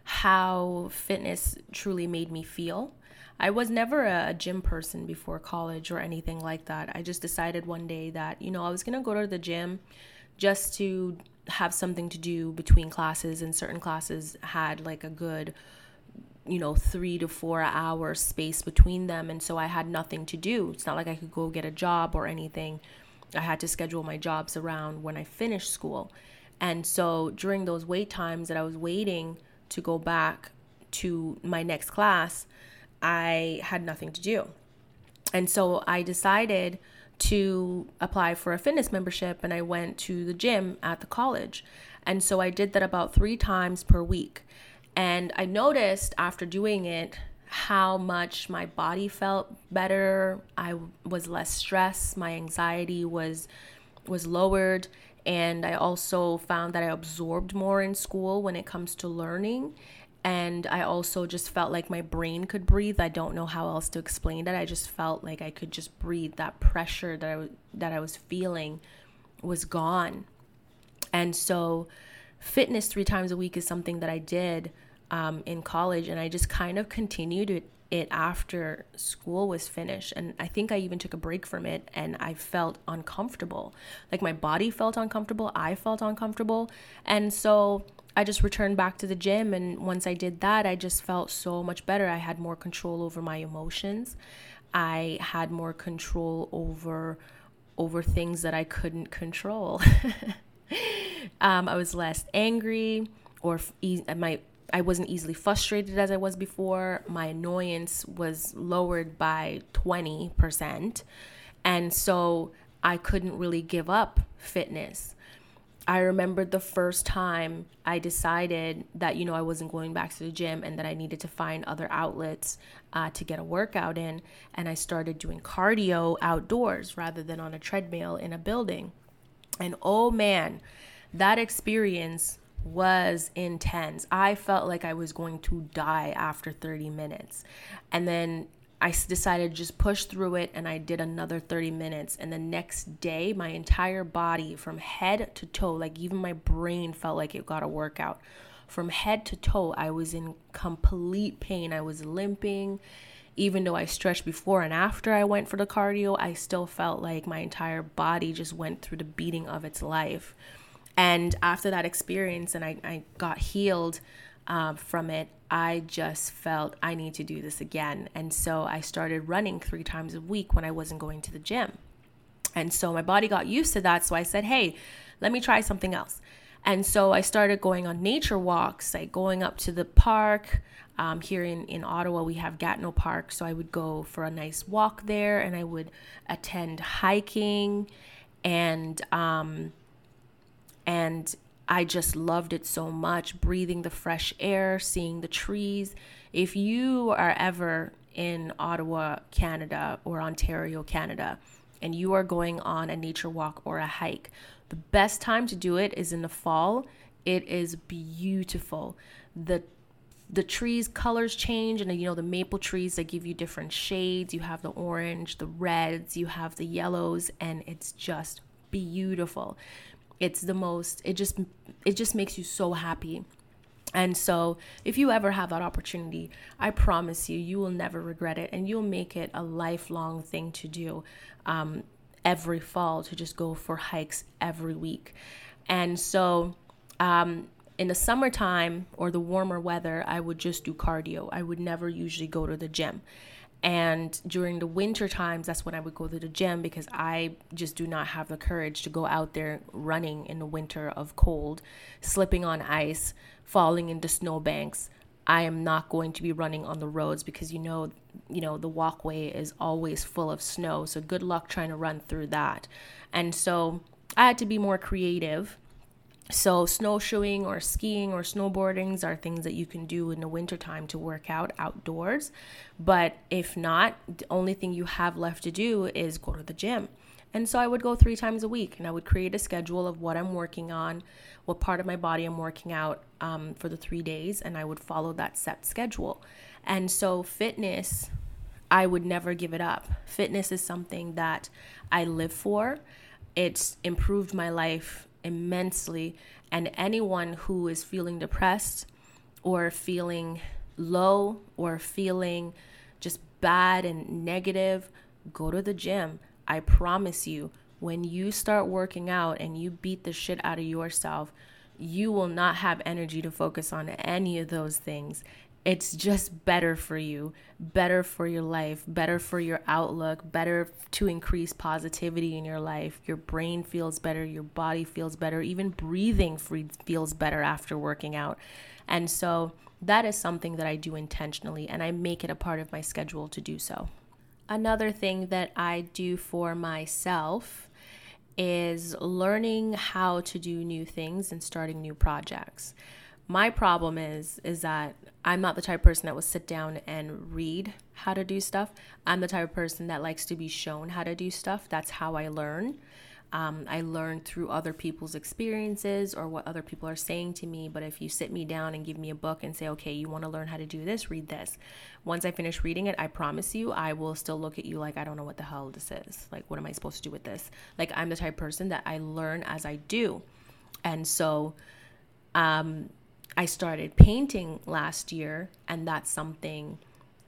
how 0.09 0.89
fitness 0.91 1.55
truly 1.71 2.07
made 2.07 2.33
me 2.33 2.43
feel. 2.43 2.95
I 3.39 3.51
was 3.51 3.69
never 3.69 4.07
a 4.07 4.33
gym 4.33 4.63
person 4.63 5.05
before 5.05 5.39
college 5.39 5.91
or 5.91 5.99
anything 5.99 6.41
like 6.41 6.65
that. 6.65 6.91
I 6.95 7.03
just 7.03 7.21
decided 7.21 7.67
one 7.67 7.87
day 7.87 8.09
that, 8.11 8.41
you 8.41 8.51
know, 8.51 8.65
I 8.65 8.71
was 8.71 8.83
going 8.83 8.99
to 8.99 9.05
go 9.05 9.13
to 9.13 9.27
the 9.27 9.39
gym 9.39 9.81
just 10.39 10.73
to 10.79 11.19
have 11.49 11.75
something 11.75 12.09
to 12.09 12.17
do 12.17 12.53
between 12.53 12.89
classes, 12.89 13.43
and 13.43 13.55
certain 13.55 13.81
classes 13.81 14.35
had 14.43 14.87
like 14.87 15.05
a 15.05 15.11
good 15.11 15.53
you 16.47 16.59
know, 16.59 16.75
three 16.75 17.19
to 17.19 17.29
four 17.29 17.61
hour 17.61 18.15
space 18.15 18.63
between 18.63 19.09
them. 19.09 19.29
And 19.29 19.43
so 19.43 19.59
I 19.59 19.67
had 19.67 19.87
nothing 19.87 20.25
to 20.25 20.39
do. 20.39 20.71
It's 20.71 20.87
not 20.87 20.97
like 20.97 21.07
I 21.07 21.17
could 21.17 21.31
go 21.31 21.51
get 21.51 21.67
a 21.67 21.71
job 21.71 22.15
or 22.15 22.27
anything. 22.27 22.81
I 23.35 23.41
had 23.41 23.61
to 23.61 23.69
schedule 23.69 24.03
my 24.03 24.17
jobs 24.17 24.57
around 24.57 25.03
when 25.03 25.19
I 25.19 25.25
finished 25.25 25.71
school. 25.71 26.11
And 26.59 26.87
so 26.87 27.29
during 27.29 27.67
those 27.67 27.85
wait 27.85 28.09
times 28.09 28.49
that 28.49 28.57
I 28.57 28.63
was 28.63 28.79
waiting 28.79 29.37
to 29.71 29.81
go 29.81 29.99
back 29.99 30.53
to 30.91 31.39
my 31.43 31.63
next 31.63 31.91
class, 31.91 32.47
I 33.03 33.61
had 33.63 33.83
nothing 33.83 34.13
to 34.13 34.21
do. 34.21 34.49
And 35.33 35.49
so 35.49 35.85
I 35.87 36.03
decided 36.03 36.79
to 37.19 37.89
apply 38.01 38.35
for 38.35 38.53
a 38.53 38.59
fitness 38.59 38.93
membership 38.93 39.41
and 39.43 39.53
I 39.53 39.63
went 39.63 39.99
to 39.99 40.25
the 40.25 40.35
gym 40.35 40.79
at 40.83 41.01
the 41.01 41.07
college. 41.07 41.65
And 42.05 42.23
so 42.23 42.41
I 42.41 42.51
did 42.51 42.73
that 42.73 42.83
about 42.83 43.13
three 43.13 43.37
times 43.37 43.83
per 43.83 44.03
week. 44.03 44.43
And 44.97 45.33
I 45.37 45.45
noticed 45.45 46.15
after 46.17 46.47
doing 46.47 46.85
it 46.85 47.19
how 47.47 47.99
much 47.99 48.49
my 48.49 48.67
body 48.67 49.09
felt 49.09 49.55
better. 49.71 50.41
I 50.57 50.75
was 51.05 51.29
less 51.29 51.51
stressed, 51.51 52.17
my 52.17 52.33
anxiety 52.35 53.05
was 53.05 53.49
was 54.07 54.27
lowered, 54.27 54.89
and 55.29 55.67
I 55.67 55.75
also 55.75 56.39
found 56.39 56.73
that 56.73 56.83
I 56.83 56.87
absorbed 56.87 57.53
more 57.53 57.83
in 57.83 57.95
school 57.95 58.43
when 58.43 58.57
it 58.57 58.65
comes 58.65 58.95
to 58.97 59.09
learning. 59.09 59.75
And 60.25 60.67
I 60.67 60.81
also 60.81 61.27
just 61.27 61.51
felt 61.51 61.71
like 61.71 61.91
my 61.91 62.01
brain 62.01 62.47
could 62.47 62.65
breathe. 62.65 62.99
I 62.99 63.11
don't 63.11 63.35
know 63.35 63.45
how 63.45 63.69
else 63.69 63.91
to 63.91 63.99
explain 63.99 64.47
that. 64.47 64.55
I 64.55 64.65
just 64.65 64.89
felt 64.89 65.23
like 65.23 65.43
I 65.43 65.51
could 65.51 65.71
just 65.71 65.97
breathe. 65.99 66.37
That 66.37 66.61
pressure 66.61 67.19
that 67.19 67.39
I, 67.39 67.49
that 67.75 67.93
I 67.93 68.01
was 68.01 68.17
feeling 68.17 68.81
was 69.43 69.67
gone. 69.67 70.25
And 71.13 71.37
so, 71.37 71.89
fitness 72.39 72.87
three 72.87 73.05
times 73.05 73.31
a 73.31 73.37
week 73.37 73.55
is 73.59 73.67
something 73.67 74.01
that 74.01 74.09
I 74.09 74.19
did 74.19 74.73
um, 75.11 75.43
in 75.45 75.61
college, 75.61 76.09
and 76.09 76.19
I 76.19 76.29
just 76.29 76.49
kind 76.49 76.79
of 76.79 76.89
continued 76.89 77.51
it, 77.51 77.69
it 77.91 78.09
after 78.11 78.85
school 78.97 79.49
was 79.49 79.67
finished. 79.67 80.13
And 80.15 80.35
I 80.39 80.47
think 80.47 80.71
I 80.71 80.79
even 80.79 80.99
took 80.99 81.15
a 81.15 81.17
break 81.17 81.47
from 81.47 81.65
it, 81.65 81.89
and 81.95 82.17
I 82.21 82.35
felt 82.35 82.79
uncomfortable. 82.87 83.75
Like 84.13 84.23
my 84.23 84.33
body 84.33 84.71
felt 84.71 84.97
uncomfortable, 84.97 85.51
I 85.55 85.75
felt 85.75 86.03
uncomfortable, 86.03 86.71
and 87.05 87.33
so 87.33 87.85
I 88.17 88.25
just 88.25 88.43
returned 88.43 88.77
back 88.77 88.99
to 88.99 89.07
the 89.07 89.15
gym. 89.15 89.55
And 89.55 89.79
once 89.79 90.07
I 90.07 90.15
did 90.15 90.41
that, 90.41 90.67
I 90.67 90.75
just 90.75 91.03
felt 91.03 91.31
so 91.31 91.63
much 91.63 91.87
better. 91.87 92.09
I 92.09 92.17
had 92.17 92.39
more 92.39 92.57
control 92.57 93.03
over 93.03 93.23
my 93.23 93.37
emotions. 93.37 94.17
I 94.75 95.19
had 95.21 95.51
more 95.51 95.73
control 95.73 96.49
over 96.53 97.19
over 97.79 98.03
things 98.03 98.43
that 98.43 98.55
I 98.55 98.65
couldn't 98.65 99.13
control. 99.13 99.81
um, 101.41 101.69
I 101.69 101.77
was 101.77 101.95
less 101.95 102.25
angry, 102.35 103.09
or 103.41 103.61
e- 103.81 104.03
my 104.17 104.41
I 104.73 104.83
wasn't 104.83 105.09
easily 105.09 105.35
frustrated 105.35 105.99
as 105.99 106.11
I 106.11 106.17
was 106.17 106.37
before. 106.37 107.03
My 107.09 107.27
annoyance 107.27 108.05
was 108.07 108.55
lowered 108.55 109.19
by 109.19 109.63
20%. 109.73 111.03
And 111.65 111.93
so 111.93 112.53
I 112.83 112.97
couldn't 112.97 113.37
really 113.39 113.63
give 113.63 113.89
up 113.89 114.21
fitness. 114.37 115.15
I 115.87 116.01
remember 116.01 116.45
the 116.45 116.61
first 116.61 117.07
time 117.07 117.65
I 117.87 117.99
decided 117.99 118.85
that, 118.95 119.17
you 119.17 119.25
know, 119.25 119.33
I 119.33 119.41
wasn't 119.41 119.73
going 119.73 119.95
back 119.95 120.15
to 120.17 120.25
the 120.25 120.31
gym 120.31 120.63
and 120.63 120.79
that 120.79 120.85
I 120.85 120.93
needed 120.93 121.19
to 121.21 121.29
find 121.29 121.65
other 121.65 121.89
outlets 121.91 122.59
uh, 122.93 123.09
to 123.11 123.25
get 123.25 123.39
a 123.39 123.45
workout 123.45 123.97
in. 123.97 124.21
And 124.53 124.69
I 124.69 124.75
started 124.75 125.19
doing 125.19 125.41
cardio 125.41 126.19
outdoors 126.21 126.99
rather 126.99 127.23
than 127.23 127.41
on 127.41 127.55
a 127.55 127.59
treadmill 127.59 128.17
in 128.17 128.35
a 128.35 128.39
building. 128.39 128.93
And 129.59 129.77
oh 129.81 130.11
man, 130.11 130.61
that 131.15 131.39
experience 131.39 132.39
was 132.65 133.31
intense. 133.35 134.07
I 134.11 134.35
felt 134.35 134.69
like 134.69 134.85
I 134.85 134.95
was 134.95 135.13
going 135.13 135.41
to 135.41 135.69
die 135.73 136.13
after 136.17 136.53
30 136.53 136.91
minutes. 136.91 137.45
And 137.93 138.07
then 138.07 138.49
I 138.81 138.91
decided 138.91 139.51
to 139.51 139.57
just 139.57 139.79
push 139.79 140.05
through 140.05 140.37
it 140.37 140.51
and 140.55 140.69
I 140.69 140.79
did 140.79 141.01
another 141.01 141.41
30 141.41 141.73
minutes. 141.73 142.17
And 142.21 142.33
the 142.33 142.39
next 142.39 143.01
day, 143.01 143.33
my 143.33 143.49
entire 143.49 144.05
body 144.05 144.55
from 144.55 144.79
head 144.79 145.35
to 145.35 145.47
toe, 145.47 145.73
like 145.73 145.99
even 145.99 146.19
my 146.19 146.33
brain 146.33 146.93
felt 146.93 147.17
like 147.17 147.35
it 147.35 147.47
got 147.47 147.63
a 147.63 147.69
workout. 147.69 148.21
From 148.69 148.91
head 148.91 149.25
to 149.27 149.37
toe, 149.37 149.75
I 149.77 149.91
was 149.91 150.15
in 150.15 150.35
complete 150.53 151.41
pain. 151.41 151.73
I 151.73 151.81
was 151.81 152.05
limping. 152.05 152.81
Even 153.35 153.65
though 153.65 153.77
I 153.77 153.85
stretched 153.85 154.25
before 154.25 154.63
and 154.63 154.75
after 154.75 155.13
I 155.13 155.25
went 155.25 155.49
for 155.49 155.57
the 155.57 155.67
cardio, 155.67 156.17
I 156.19 156.35
still 156.35 156.67
felt 156.67 157.01
like 157.01 157.27
my 157.27 157.39
entire 157.39 157.83
body 157.83 158.33
just 158.33 158.53
went 158.53 158.83
through 158.83 158.99
the 158.99 159.05
beating 159.05 159.49
of 159.49 159.65
its 159.65 159.81
life. 159.81 160.35
And 160.99 161.37
after 161.45 161.71
that 161.71 161.85
experience, 161.85 162.57
and 162.57 162.65
I, 162.65 162.77
I 162.83 163.03
got 163.19 163.39
healed 163.39 164.01
uh, 164.49 164.75
from 164.75 165.11
it, 165.11 165.29
I 165.49 165.85
just 165.87 166.33
felt 166.33 166.75
I 166.83 166.97
need 166.97 167.15
to 167.15 167.25
do 167.25 167.41
this 167.41 167.61
again. 167.61 168.09
And 168.17 168.35
so 168.35 168.65
I 168.65 168.81
started 168.81 169.29
running 169.29 169.61
three 169.61 169.85
times 169.85 170.15
a 170.15 170.21
week 170.21 170.55
when 170.55 170.65
I 170.65 170.73
wasn't 170.73 170.99
going 170.99 171.23
to 171.23 171.33
the 171.33 171.39
gym. 171.39 171.79
And 172.53 172.73
so 172.73 172.93
my 172.93 173.03
body 173.03 173.29
got 173.29 173.47
used 173.47 173.75
to 173.75 173.81
that. 173.83 174.05
So 174.05 174.17
I 174.17 174.25
said, 174.25 174.43
hey, 174.43 174.75
let 175.21 175.31
me 175.31 175.41
try 175.41 175.61
something 175.61 175.95
else. 175.95 176.21
And 176.65 176.85
so 176.85 177.13
I 177.13 177.21
started 177.21 177.61
going 177.61 177.87
on 177.87 178.03
nature 178.03 178.39
walks, 178.39 178.93
like 178.93 179.13
going 179.13 179.45
up 179.45 179.57
to 179.59 179.71
the 179.71 179.85
park. 179.85 180.63
Um, 180.99 181.21
here 181.21 181.45
in, 181.45 181.65
in 181.67 181.85
Ottawa, 181.85 182.25
we 182.25 182.35
have 182.35 182.59
Gatineau 182.59 182.91
Park. 182.91 183.31
So 183.31 183.47
I 183.47 183.53
would 183.53 183.71
go 183.71 184.03
for 184.03 184.25
a 184.25 184.33
nice 184.33 184.67
walk 184.67 185.07
there 185.07 185.39
and 185.39 185.55
I 185.55 185.63
would 185.63 185.93
attend 186.29 186.81
hiking 186.81 187.89
and 188.43 189.01
um, 189.13 189.73
and 190.89 191.37
I 191.69 191.85
just 191.85 192.17
loved 192.17 192.55
it 192.55 192.65
so 192.65 192.91
much 192.91 193.39
breathing 193.43 193.83
the 193.83 193.91
fresh 193.91 194.33
air, 194.41 194.79
seeing 194.79 195.21
the 195.21 195.29
trees. 195.29 195.95
If 196.33 196.57
you 196.57 197.11
are 197.11 197.35
ever 197.37 197.93
in 198.15 198.55
Ottawa, 198.59 199.19
Canada, 199.31 200.01
or 200.07 200.23
Ontario, 200.23 200.83
Canada, 200.83 201.39
and 201.83 201.95
you 201.95 202.15
are 202.15 202.25
going 202.25 202.59
on 202.61 202.89
a 202.89 202.97
nature 202.97 203.29
walk 203.29 203.61
or 203.67 203.77
a 203.77 203.87
hike, 203.87 204.31
the 204.71 204.77
best 204.77 205.21
time 205.21 205.47
to 205.49 205.55
do 205.55 205.77
it 205.77 205.93
is 205.95 206.11
in 206.11 206.23
the 206.23 206.29
fall. 206.29 206.87
It 207.27 207.47
is 207.47 207.77
beautiful. 207.77 208.97
The 209.37 209.63
the 210.31 210.43
trees 210.43 210.89
colors 210.89 211.35
change 211.35 211.83
and 211.83 211.91
you 211.99 212.07
know 212.07 212.15
the 212.15 212.23
maple 212.23 212.59
trees 212.59 212.97
that 212.97 213.09
give 213.09 213.25
you 213.25 213.33
different 213.33 213.73
shades 213.73 214.35
you 214.35 214.41
have 214.41 214.61
the 214.61 214.69
orange 214.69 215.39
the 215.39 215.47
reds 215.47 216.19
you 216.19 216.27
have 216.27 216.55
the 216.57 216.67
yellows 216.67 217.31
and 217.41 217.65
it's 217.67 217.93
just 217.93 218.43
beautiful 218.71 219.57
it's 220.21 220.41
the 220.41 220.55
most 220.55 221.01
it 221.05 221.15
just 221.15 221.39
it 221.85 221.93
just 221.93 222.15
makes 222.15 222.37
you 222.39 222.45
so 222.45 222.73
happy 222.73 223.25
and 223.95 224.17
so, 224.17 224.59
if 224.85 224.99
you 224.99 225.11
ever 225.11 225.31
have 225.31 225.51
that 225.51 225.63
opportunity, 225.63 226.31
I 226.59 226.71
promise 226.71 227.29
you, 227.29 227.39
you 227.39 227.59
will 227.59 227.71
never 227.71 228.03
regret 228.03 228.39
it 228.39 228.51
and 228.53 228.69
you'll 228.69 228.83
make 228.83 229.17
it 229.17 229.31
a 229.33 229.43
lifelong 229.43 230.23
thing 230.23 230.53
to 230.53 230.69
do 230.69 231.05
um, 231.47 231.85
every 232.25 232.61
fall 232.61 233.03
to 233.05 233.17
just 233.17 233.37
go 233.37 233.55
for 233.55 233.77
hikes 233.77 234.25
every 234.41 234.75
week. 234.75 235.15
And 235.69 235.99
so, 235.99 236.55
um, 237.01 237.49
in 237.79 237.89
the 237.89 237.95
summertime 237.95 238.87
or 238.97 239.11
the 239.11 239.21
warmer 239.21 239.61
weather, 239.61 240.05
I 240.07 240.21
would 240.21 240.39
just 240.39 240.65
do 240.65 240.75
cardio. 240.75 241.29
I 241.31 241.43
would 241.43 241.61
never 241.61 241.89
usually 241.89 242.27
go 242.27 242.47
to 242.47 242.57
the 242.57 242.69
gym. 242.69 243.03
And 243.63 244.21
during 244.27 244.61
the 244.61 244.67
winter 244.67 245.09
times, 245.09 245.47
that's 245.47 245.67
when 245.67 245.75
I 245.75 245.81
would 245.81 245.95
go 245.95 246.07
to 246.07 246.19
the 246.19 246.29
gym 246.29 246.63
because 246.63 246.87
I 246.93 247.33
just 247.53 247.75
do 247.75 247.87
not 247.87 248.09
have 248.09 248.29
the 248.29 248.37
courage 248.37 248.83
to 248.83 248.91
go 248.91 249.07
out 249.07 249.35
there 249.35 249.61
running 249.73 250.27
in 250.27 250.39
the 250.39 250.47
winter 250.47 250.89
of 250.91 251.17
cold, 251.17 251.61
slipping 252.01 252.45
on 252.45 252.63
ice, 252.63 253.15
falling 253.45 253.89
into 253.89 254.07
snowbanks. 254.07 254.91
I 255.27 255.43
am 255.43 255.65
not 255.65 255.89
going 255.89 256.13
to 256.15 256.23
be 256.23 256.33
running 256.33 256.65
on 256.65 256.79
the 256.79 256.87
roads 256.87 257.23
because 257.23 257.53
you 257.53 257.59
know, 257.59 257.91
you 258.31 258.41
know, 258.41 258.57
the 258.57 258.69
walkway 258.69 259.27
is 259.27 259.53
always 259.61 260.05
full 260.05 260.31
of 260.31 260.41
snow. 260.41 260.85
So 260.85 261.01
good 261.01 261.23
luck 261.23 261.49
trying 261.49 261.69
to 261.69 261.77
run 261.77 262.01
through 262.01 262.29
that. 262.29 262.69
And 263.13 263.35
so 263.35 263.81
I 264.17 264.27
had 264.27 264.39
to 264.39 264.47
be 264.47 264.57
more 264.57 264.79
creative 264.79 265.59
so, 266.31 266.67
snowshoeing 266.67 267.47
or 267.47 267.59
skiing 267.59 268.13
or 268.13 268.21
snowboardings 268.21 269.03
are 269.03 269.17
things 269.17 269.45
that 269.45 269.55
you 269.55 269.65
can 269.65 269.87
do 269.87 270.11
in 270.11 270.21
the 270.21 270.29
wintertime 270.29 270.87
to 270.89 270.99
work 270.99 271.31
out 271.31 271.53
outdoors. 271.59 272.33
But 272.79 273.17
if 273.31 273.57
not, 273.57 273.97
the 274.07 274.27
only 274.29 274.53
thing 274.53 274.75
you 274.75 274.85
have 274.85 275.17
left 275.17 275.43
to 275.45 275.51
do 275.51 275.87
is 275.87 276.19
go 276.19 276.35
to 276.35 276.43
the 276.43 276.53
gym. 276.53 276.89
And 277.33 277.49
so 277.49 277.59
I 277.59 277.67
would 277.67 277.83
go 277.83 277.95
three 277.95 278.17
times 278.17 278.43
a 278.43 278.49
week 278.49 278.77
and 278.79 278.87
I 278.87 278.91
would 278.91 279.07
create 279.07 279.35
a 279.35 279.39
schedule 279.39 279.87
of 279.87 280.01
what 280.01 280.17
I'm 280.17 280.35
working 280.35 280.71
on, 280.71 281.03
what 281.47 281.61
part 281.61 281.81
of 281.81 281.87
my 281.87 281.97
body 281.97 282.25
I'm 282.27 282.39
working 282.39 282.73
out 282.73 283.03
um, 283.23 283.55
for 283.55 283.71
the 283.71 283.77
three 283.77 284.03
days, 284.03 284.43
and 284.43 284.57
I 284.57 284.65
would 284.65 284.81
follow 284.81 285.15
that 285.15 285.39
set 285.39 285.65
schedule. 285.65 286.23
And 286.63 286.91
so, 286.91 287.23
fitness, 287.23 288.11
I 288.71 288.87
would 288.87 289.07
never 289.07 289.33
give 289.33 289.55
it 289.55 289.63
up. 289.63 289.87
Fitness 290.05 290.53
is 290.53 290.61
something 290.61 291.15
that 291.15 291.49
I 291.91 292.05
live 292.05 292.35
for. 292.35 292.81
It's 293.35 293.79
improved 293.83 294.35
my 294.35 294.51
life 294.51 295.08
immensely. 295.29 296.17
And 296.51 296.71
anyone 296.75 297.35
who 297.35 297.69
is 297.69 297.85
feeling 297.85 298.19
depressed 298.19 298.87
or 299.43 299.71
feeling 299.71 300.41
low 300.77 301.41
or 301.57 301.79
feeling 301.79 302.55
just 302.99 303.21
bad 303.41 303.85
and 303.85 304.25
negative, 304.25 304.91
go 305.33 305.51
to 305.51 305.63
the 305.63 305.75
gym. 305.75 306.19
I 306.49 306.61
promise 306.61 307.27
you, 307.27 307.51
when 307.81 308.03
you 308.03 308.33
start 308.33 308.67
working 308.67 309.09
out 309.09 309.41
and 309.41 309.57
you 309.57 309.71
beat 309.71 310.03
the 310.03 310.13
shit 310.13 310.41
out 310.43 310.59
of 310.59 310.65
yourself, 310.65 311.33
you 311.79 312.11
will 312.11 312.27
not 312.27 312.57
have 312.57 312.83
energy 312.85 313.23
to 313.23 313.31
focus 313.31 313.73
on 313.73 313.89
any 313.91 314.39
of 314.39 314.49
those 314.49 314.79
things. 314.79 315.23
It's 315.65 315.95
just 315.95 316.45
better 316.45 316.77
for 316.77 316.97
you, 316.97 317.35
better 317.61 318.03
for 318.03 318.27
your 318.27 318.43
life, 318.43 318.85
better 318.87 319.19
for 319.19 319.39
your 319.39 319.61
outlook, 319.67 320.23
better 320.33 320.71
to 320.93 321.09
increase 321.09 321.53
positivity 321.53 322.39
in 322.39 322.45
your 322.45 322.61
life. 322.61 323.01
Your 323.05 323.19
brain 323.19 323.63
feels 323.63 323.99
better, 323.99 324.25
your 324.25 324.45
body 324.45 324.85
feels 324.85 325.15
better, 325.17 325.43
even 325.43 325.71
breathing 325.71 326.39
feels 326.39 327.13
better 327.13 327.43
after 327.43 327.77
working 327.77 328.17
out. 328.17 328.39
And 328.87 329.11
so 329.11 329.53
that 329.83 330.05
is 330.05 330.17
something 330.17 330.57
that 330.57 330.67
I 330.67 330.77
do 330.77 330.95
intentionally, 330.95 331.69
and 331.69 331.83
I 331.83 331.91
make 331.91 332.25
it 332.25 332.31
a 332.31 332.35
part 332.35 332.61
of 332.61 332.73
my 332.73 332.81
schedule 332.81 333.29
to 333.29 333.41
do 333.41 333.59
so. 333.59 333.89
Another 334.49 334.91
thing 334.91 335.27
that 335.27 335.53
I 335.55 335.83
do 335.93 336.17
for 336.17 336.55
myself 336.55 337.69
is 338.39 338.97
learning 339.01 339.75
how 339.75 340.21
to 340.21 340.39
do 340.39 340.65
new 340.65 340.87
things 340.87 341.33
and 341.33 341.43
starting 341.43 341.83
new 341.83 341.95
projects. 341.95 342.73
My 343.31 343.51
problem 343.51 343.99
is 343.99 344.41
is 344.43 344.63
that 344.63 344.97
I'm 345.23 345.43
not 345.43 345.55
the 345.55 345.63
type 345.63 345.81
of 345.81 345.85
person 345.85 346.07
that 346.07 346.15
will 346.15 346.23
sit 346.23 346.47
down 346.47 346.81
and 346.87 347.31
read 347.33 347.75
how 347.93 348.15
to 348.15 348.25
do 348.25 348.41
stuff. 348.41 348.73
I'm 349.07 349.21
the 349.21 349.29
type 349.29 349.51
of 349.51 349.55
person 349.55 349.89
that 349.89 350.03
likes 350.03 350.25
to 350.27 350.37
be 350.37 350.49
shown 350.49 350.89
how 350.89 351.05
to 351.05 351.15
do 351.15 351.31
stuff. 351.31 351.69
That's 351.69 351.91
how 351.91 352.15
I 352.15 352.29
learn. 352.29 352.79
Um, 353.31 353.67
I 353.69 353.83
learn 353.83 354.21
through 354.21 354.49
other 354.49 354.73
people's 354.73 355.15
experiences 355.15 356.15
or 356.15 356.27
what 356.29 356.49
other 356.49 356.63
people 356.63 356.89
are 356.89 356.97
saying 356.97 357.35
to 357.35 357.47
me. 357.47 357.69
But 357.69 357.83
if 357.83 358.01
you 358.01 358.09
sit 358.09 358.33
me 358.33 358.47
down 358.47 358.75
and 358.75 358.87
give 358.87 358.97
me 358.97 359.11
a 359.11 359.15
book 359.15 359.43
and 359.43 359.55
say, 359.55 359.69
okay, 359.69 359.93
you 359.93 360.09
want 360.09 360.25
to 360.25 360.31
learn 360.31 360.49
how 360.49 360.57
to 360.57 360.65
do 360.65 360.83
this, 360.83 361.11
read 361.11 361.29
this. 361.29 361.59
Once 362.07 362.25
I 362.25 362.31
finish 362.31 362.65
reading 362.65 362.87
it, 362.87 362.95
I 362.99 363.07
promise 363.09 363.55
you, 363.55 363.73
I 363.73 363.93
will 363.93 364.15
still 364.15 364.41
look 364.41 364.59
at 364.59 364.65
you 364.65 364.79
like, 364.79 364.97
I 364.97 365.05
don't 365.05 365.19
know 365.19 365.25
what 365.25 365.37
the 365.37 365.43
hell 365.43 365.69
this 365.69 365.91
is. 365.91 366.27
Like, 366.33 366.45
what 366.49 366.59
am 366.59 366.65
I 366.65 366.73
supposed 366.73 366.97
to 366.97 367.03
do 367.03 367.11
with 367.11 367.25
this? 367.25 367.51
Like, 367.77 367.93
I'm 367.95 368.09
the 368.09 368.17
type 368.17 368.33
of 368.33 368.39
person 368.39 368.71
that 368.71 368.83
I 368.87 368.97
learn 368.97 369.43
as 369.43 369.67
I 369.67 369.77
do. 369.77 370.23
And 370.85 371.07
so, 371.07 371.53
um, 372.35 372.89
I 373.39 373.47
started 373.47 373.97
painting 373.97 374.61
last 374.67 375.13
year, 375.13 375.49
and 375.67 375.89
that's 375.89 376.11
something 376.11 376.79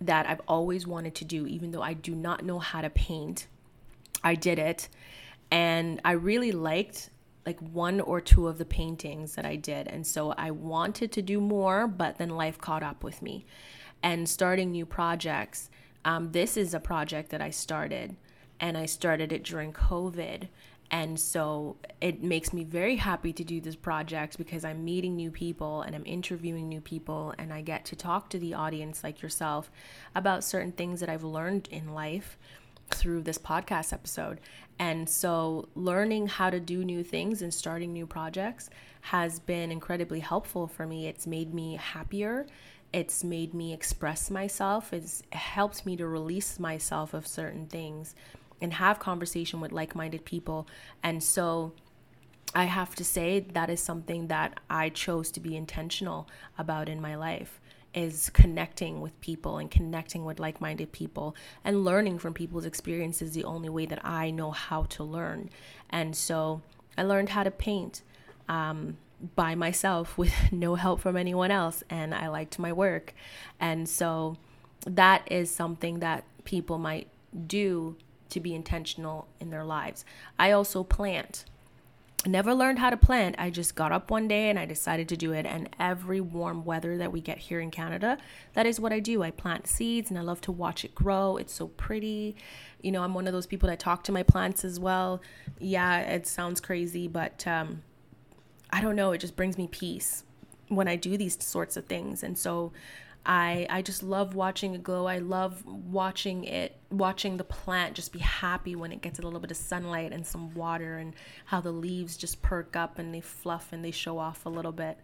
that 0.00 0.28
I've 0.28 0.42
always 0.46 0.86
wanted 0.86 1.14
to 1.14 1.24
do, 1.24 1.46
even 1.46 1.70
though 1.70 1.82
I 1.82 1.94
do 1.94 2.14
not 2.14 2.44
know 2.44 2.58
how 2.58 2.82
to 2.82 2.90
paint. 2.90 3.46
I 4.22 4.34
did 4.34 4.58
it 4.58 4.88
and 5.50 6.00
I 6.04 6.12
really 6.12 6.52
liked 6.52 7.10
like 7.46 7.58
one 7.60 8.00
or 8.00 8.20
two 8.20 8.48
of 8.48 8.58
the 8.58 8.64
paintings 8.64 9.34
that 9.34 9.46
I 9.46 9.56
did. 9.56 9.88
And 9.88 10.06
so 10.06 10.32
I 10.32 10.50
wanted 10.50 11.10
to 11.12 11.22
do 11.22 11.40
more, 11.40 11.88
but 11.88 12.18
then 12.18 12.30
life 12.30 12.58
caught 12.58 12.82
up 12.82 13.02
with 13.02 13.22
me. 13.22 13.46
And 14.02 14.28
starting 14.28 14.70
new 14.70 14.86
projects, 14.86 15.70
um, 16.04 16.32
this 16.32 16.56
is 16.56 16.74
a 16.74 16.80
project 16.80 17.30
that 17.30 17.40
I 17.40 17.50
started, 17.50 18.16
and 18.58 18.76
I 18.76 18.86
started 18.86 19.32
it 19.32 19.42
during 19.42 19.72
COVID. 19.72 20.48
And 20.90 21.18
so 21.20 21.76
it 22.00 22.22
makes 22.22 22.52
me 22.52 22.64
very 22.64 22.96
happy 22.96 23.32
to 23.32 23.44
do 23.44 23.60
this 23.60 23.76
project 23.76 24.36
because 24.36 24.64
I'm 24.64 24.84
meeting 24.84 25.14
new 25.14 25.30
people 25.30 25.82
and 25.82 25.94
I'm 25.94 26.04
interviewing 26.04 26.68
new 26.68 26.80
people, 26.80 27.32
and 27.38 27.52
I 27.52 27.60
get 27.60 27.84
to 27.86 27.96
talk 27.96 28.28
to 28.30 28.38
the 28.38 28.54
audience 28.54 29.04
like 29.04 29.22
yourself 29.22 29.70
about 30.14 30.42
certain 30.42 30.72
things 30.72 31.00
that 31.00 31.08
I've 31.08 31.22
learned 31.22 31.68
in 31.70 31.94
life 31.94 32.36
through 32.90 33.22
this 33.22 33.38
podcast 33.38 33.92
episode. 33.92 34.40
And 34.80 35.08
so, 35.08 35.68
learning 35.74 36.26
how 36.26 36.50
to 36.50 36.58
do 36.58 36.84
new 36.84 37.04
things 37.04 37.42
and 37.42 37.54
starting 37.54 37.92
new 37.92 38.06
projects 38.06 38.68
has 39.02 39.38
been 39.38 39.70
incredibly 39.70 40.20
helpful 40.20 40.66
for 40.66 40.86
me. 40.86 41.06
It's 41.06 41.26
made 41.26 41.54
me 41.54 41.76
happier. 41.76 42.46
It's 42.92 43.22
made 43.22 43.54
me 43.54 43.72
express 43.72 44.30
myself. 44.30 44.92
It's 44.92 45.22
helped 45.30 45.86
me 45.86 45.96
to 45.96 46.06
release 46.08 46.58
myself 46.58 47.14
of 47.14 47.26
certain 47.26 47.66
things 47.66 48.16
and 48.60 48.74
have 48.74 48.98
conversation 48.98 49.60
with 49.60 49.72
like-minded 49.72 50.24
people. 50.24 50.66
And 51.02 51.22
so, 51.22 51.72
I 52.54 52.64
have 52.64 52.96
to 52.96 53.04
say 53.04 53.40
that 53.40 53.70
is 53.70 53.80
something 53.80 54.26
that 54.26 54.58
I 54.68 54.88
chose 54.88 55.30
to 55.32 55.40
be 55.40 55.56
intentional 55.56 56.28
about 56.58 56.88
in 56.88 57.00
my 57.00 57.14
life 57.14 57.60
is 57.94 58.30
connecting 58.30 59.00
with 59.00 59.20
people 59.20 59.58
and 59.58 59.70
connecting 59.70 60.24
with 60.24 60.38
like 60.38 60.60
minded 60.60 60.92
people 60.92 61.34
and 61.64 61.84
learning 61.84 62.18
from 62.18 62.34
people's 62.34 62.64
experiences 62.64 63.32
the 63.32 63.44
only 63.44 63.68
way 63.68 63.86
that 63.86 64.04
I 64.04 64.30
know 64.30 64.50
how 64.50 64.84
to 64.84 65.04
learn. 65.04 65.50
And 65.88 66.14
so 66.14 66.62
I 66.96 67.02
learned 67.02 67.30
how 67.30 67.42
to 67.42 67.50
paint 67.50 68.02
um, 68.48 68.96
by 69.34 69.54
myself 69.54 70.16
with 70.18 70.52
no 70.52 70.76
help 70.76 71.00
from 71.00 71.16
anyone 71.16 71.50
else, 71.50 71.82
and 71.90 72.14
I 72.14 72.28
liked 72.28 72.58
my 72.58 72.72
work. 72.72 73.14
And 73.58 73.88
so 73.88 74.36
that 74.86 75.30
is 75.30 75.50
something 75.50 75.98
that 76.00 76.24
people 76.44 76.78
might 76.78 77.08
do 77.46 77.96
to 78.30 78.40
be 78.40 78.54
intentional 78.54 79.28
in 79.40 79.50
their 79.50 79.64
lives. 79.64 80.04
I 80.38 80.52
also 80.52 80.82
plant 80.84 81.44
never 82.26 82.54
learned 82.54 82.78
how 82.78 82.90
to 82.90 82.96
plant. 82.96 83.36
I 83.38 83.50
just 83.50 83.74
got 83.74 83.92
up 83.92 84.10
one 84.10 84.28
day 84.28 84.50
and 84.50 84.58
I 84.58 84.66
decided 84.66 85.08
to 85.08 85.16
do 85.16 85.32
it. 85.32 85.46
And 85.46 85.68
every 85.78 86.20
warm 86.20 86.64
weather 86.64 86.98
that 86.98 87.12
we 87.12 87.20
get 87.20 87.38
here 87.38 87.60
in 87.60 87.70
Canada, 87.70 88.18
that 88.52 88.66
is 88.66 88.78
what 88.78 88.92
I 88.92 89.00
do. 89.00 89.22
I 89.22 89.30
plant 89.30 89.66
seeds 89.66 90.10
and 90.10 90.18
I 90.18 90.22
love 90.22 90.40
to 90.42 90.52
watch 90.52 90.84
it 90.84 90.94
grow. 90.94 91.36
It's 91.36 91.52
so 91.52 91.68
pretty. 91.68 92.36
You 92.82 92.92
know, 92.92 93.02
I'm 93.02 93.14
one 93.14 93.26
of 93.26 93.32
those 93.32 93.46
people 93.46 93.68
that 93.68 93.78
talk 93.78 94.04
to 94.04 94.12
my 94.12 94.22
plants 94.22 94.64
as 94.64 94.78
well. 94.78 95.20
Yeah, 95.58 96.00
it 96.00 96.26
sounds 96.26 96.60
crazy, 96.60 97.08
but 97.08 97.46
um, 97.46 97.82
I 98.70 98.80
don't 98.80 98.96
know. 98.96 99.12
It 99.12 99.18
just 99.18 99.36
brings 99.36 99.56
me 99.56 99.66
peace 99.66 100.24
when 100.68 100.88
I 100.88 100.96
do 100.96 101.16
these 101.16 101.42
sorts 101.42 101.76
of 101.76 101.86
things. 101.86 102.22
And 102.22 102.36
so 102.36 102.72
I 103.24 103.66
I 103.68 103.82
just 103.82 104.02
love 104.02 104.34
watching 104.34 104.74
it 104.74 104.82
glow. 104.82 105.06
I 105.06 105.18
love 105.18 105.64
watching 105.66 106.44
it 106.44 106.76
watching 106.90 107.36
the 107.36 107.44
plant 107.44 107.94
just 107.94 108.12
be 108.12 108.18
happy 108.18 108.74
when 108.74 108.92
it 108.92 109.02
gets 109.02 109.18
a 109.18 109.22
little 109.22 109.40
bit 109.40 109.50
of 109.50 109.56
sunlight 109.56 110.12
and 110.12 110.26
some 110.26 110.54
water 110.54 110.98
and 110.98 111.14
how 111.46 111.60
the 111.60 111.72
leaves 111.72 112.16
just 112.16 112.42
perk 112.42 112.76
up 112.76 112.98
and 112.98 113.14
they 113.14 113.20
fluff 113.20 113.72
and 113.72 113.84
they 113.84 113.90
show 113.90 114.18
off 114.18 114.46
a 114.46 114.48
little 114.48 114.72
bit. 114.72 114.98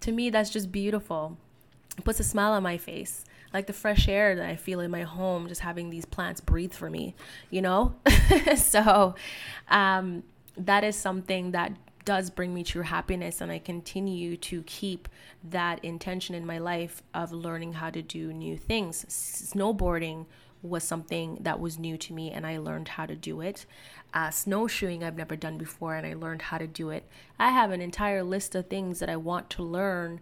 To 0.00 0.12
me 0.12 0.30
that's 0.30 0.50
just 0.50 0.70
beautiful. 0.70 1.36
It 1.98 2.04
puts 2.04 2.20
a 2.20 2.24
smile 2.24 2.52
on 2.52 2.62
my 2.62 2.78
face. 2.78 3.24
Like 3.52 3.66
the 3.66 3.72
fresh 3.72 4.08
air 4.08 4.34
that 4.34 4.48
I 4.48 4.56
feel 4.56 4.80
in 4.80 4.90
my 4.90 5.02
home 5.02 5.48
just 5.48 5.60
having 5.60 5.90
these 5.90 6.04
plants 6.04 6.40
breathe 6.40 6.72
for 6.72 6.90
me, 6.90 7.14
you 7.50 7.62
know? 7.62 7.94
so 8.56 9.14
um 9.68 10.22
that 10.56 10.84
is 10.84 10.94
something 10.96 11.50
that 11.50 11.72
does 12.04 12.30
bring 12.30 12.52
me 12.54 12.62
true 12.62 12.82
happiness 12.82 13.40
and 13.40 13.50
I 13.50 13.58
continue 13.58 14.36
to 14.38 14.62
keep 14.64 15.08
that 15.42 15.84
intention 15.84 16.34
in 16.34 16.46
my 16.46 16.58
life 16.58 17.02
of 17.12 17.32
learning 17.32 17.74
how 17.74 17.90
to 17.90 18.02
do 18.02 18.32
new 18.32 18.56
things. 18.56 19.04
Snowboarding 19.08 20.26
was 20.62 20.82
something 20.82 21.38
that 21.40 21.60
was 21.60 21.78
new 21.78 21.96
to 21.98 22.12
me 22.12 22.30
and 22.30 22.46
I 22.46 22.58
learned 22.58 22.88
how 22.88 23.06
to 23.06 23.14
do 23.14 23.40
it. 23.40 23.66
Uh, 24.12 24.30
snowshoeing 24.30 25.04
I've 25.04 25.16
never 25.16 25.36
done 25.36 25.58
before 25.58 25.94
and 25.94 26.06
I 26.06 26.14
learned 26.14 26.42
how 26.42 26.58
to 26.58 26.66
do 26.66 26.90
it. 26.90 27.04
I 27.38 27.50
have 27.50 27.70
an 27.70 27.80
entire 27.80 28.22
list 28.22 28.54
of 28.54 28.68
things 28.68 28.98
that 29.00 29.10
I 29.10 29.16
want 29.16 29.50
to 29.50 29.62
learn 29.62 30.20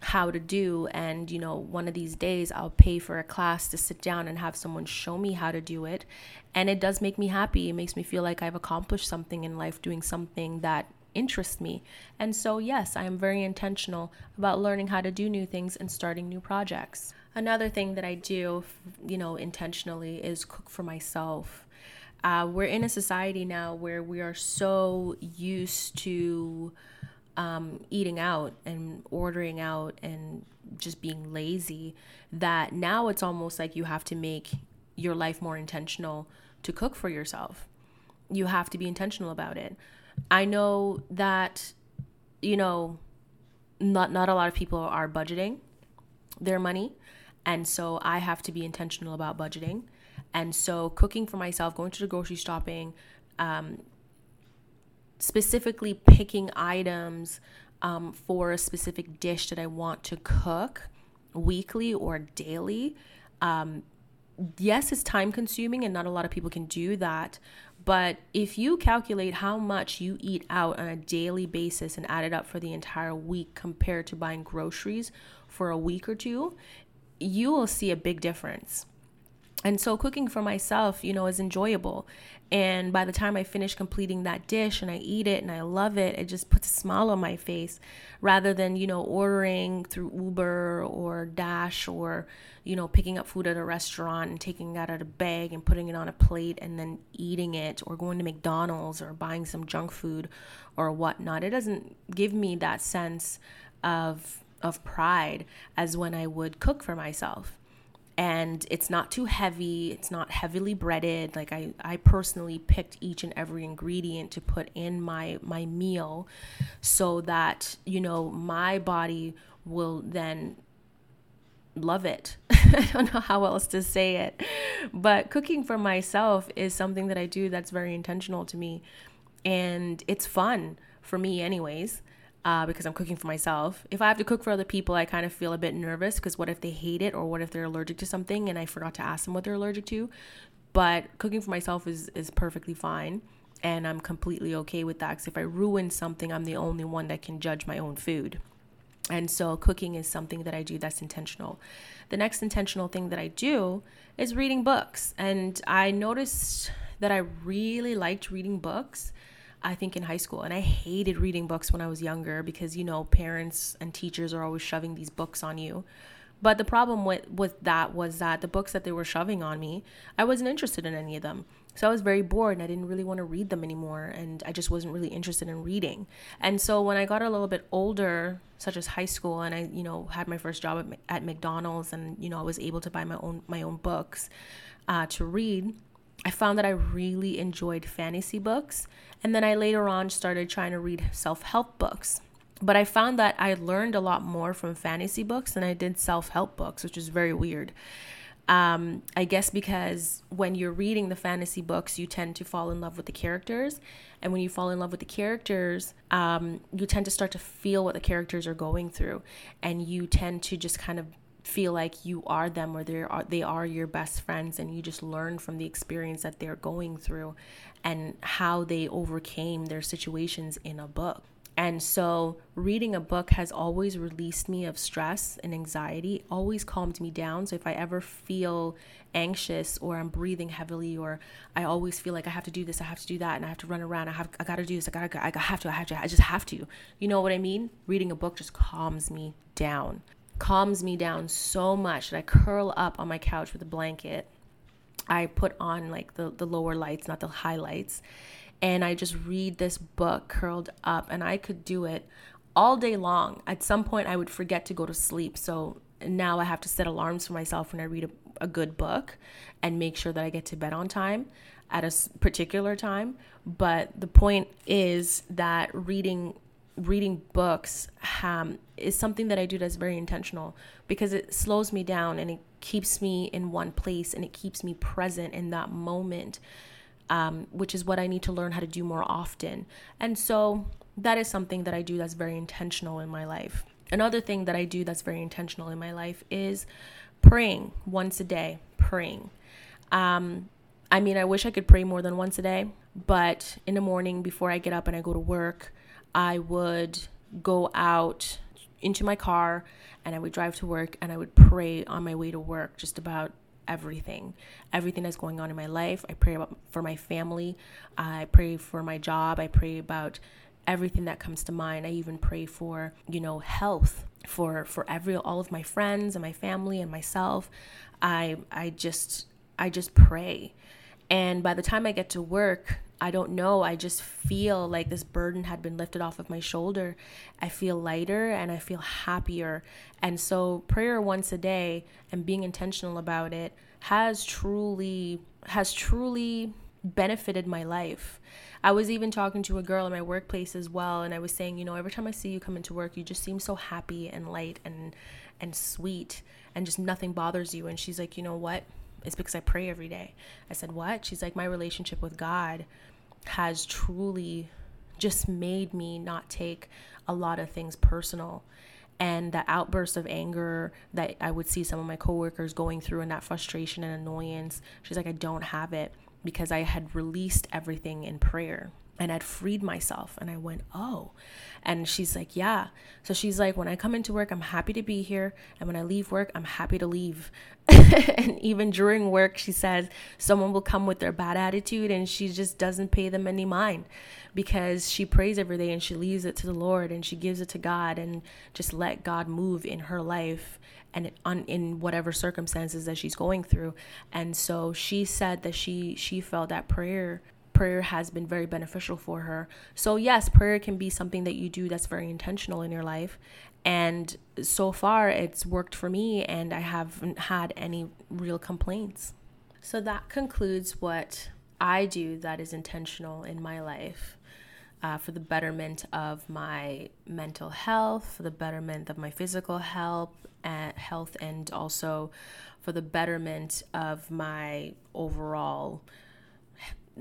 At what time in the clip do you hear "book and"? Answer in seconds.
220.88-221.80, 258.76-259.78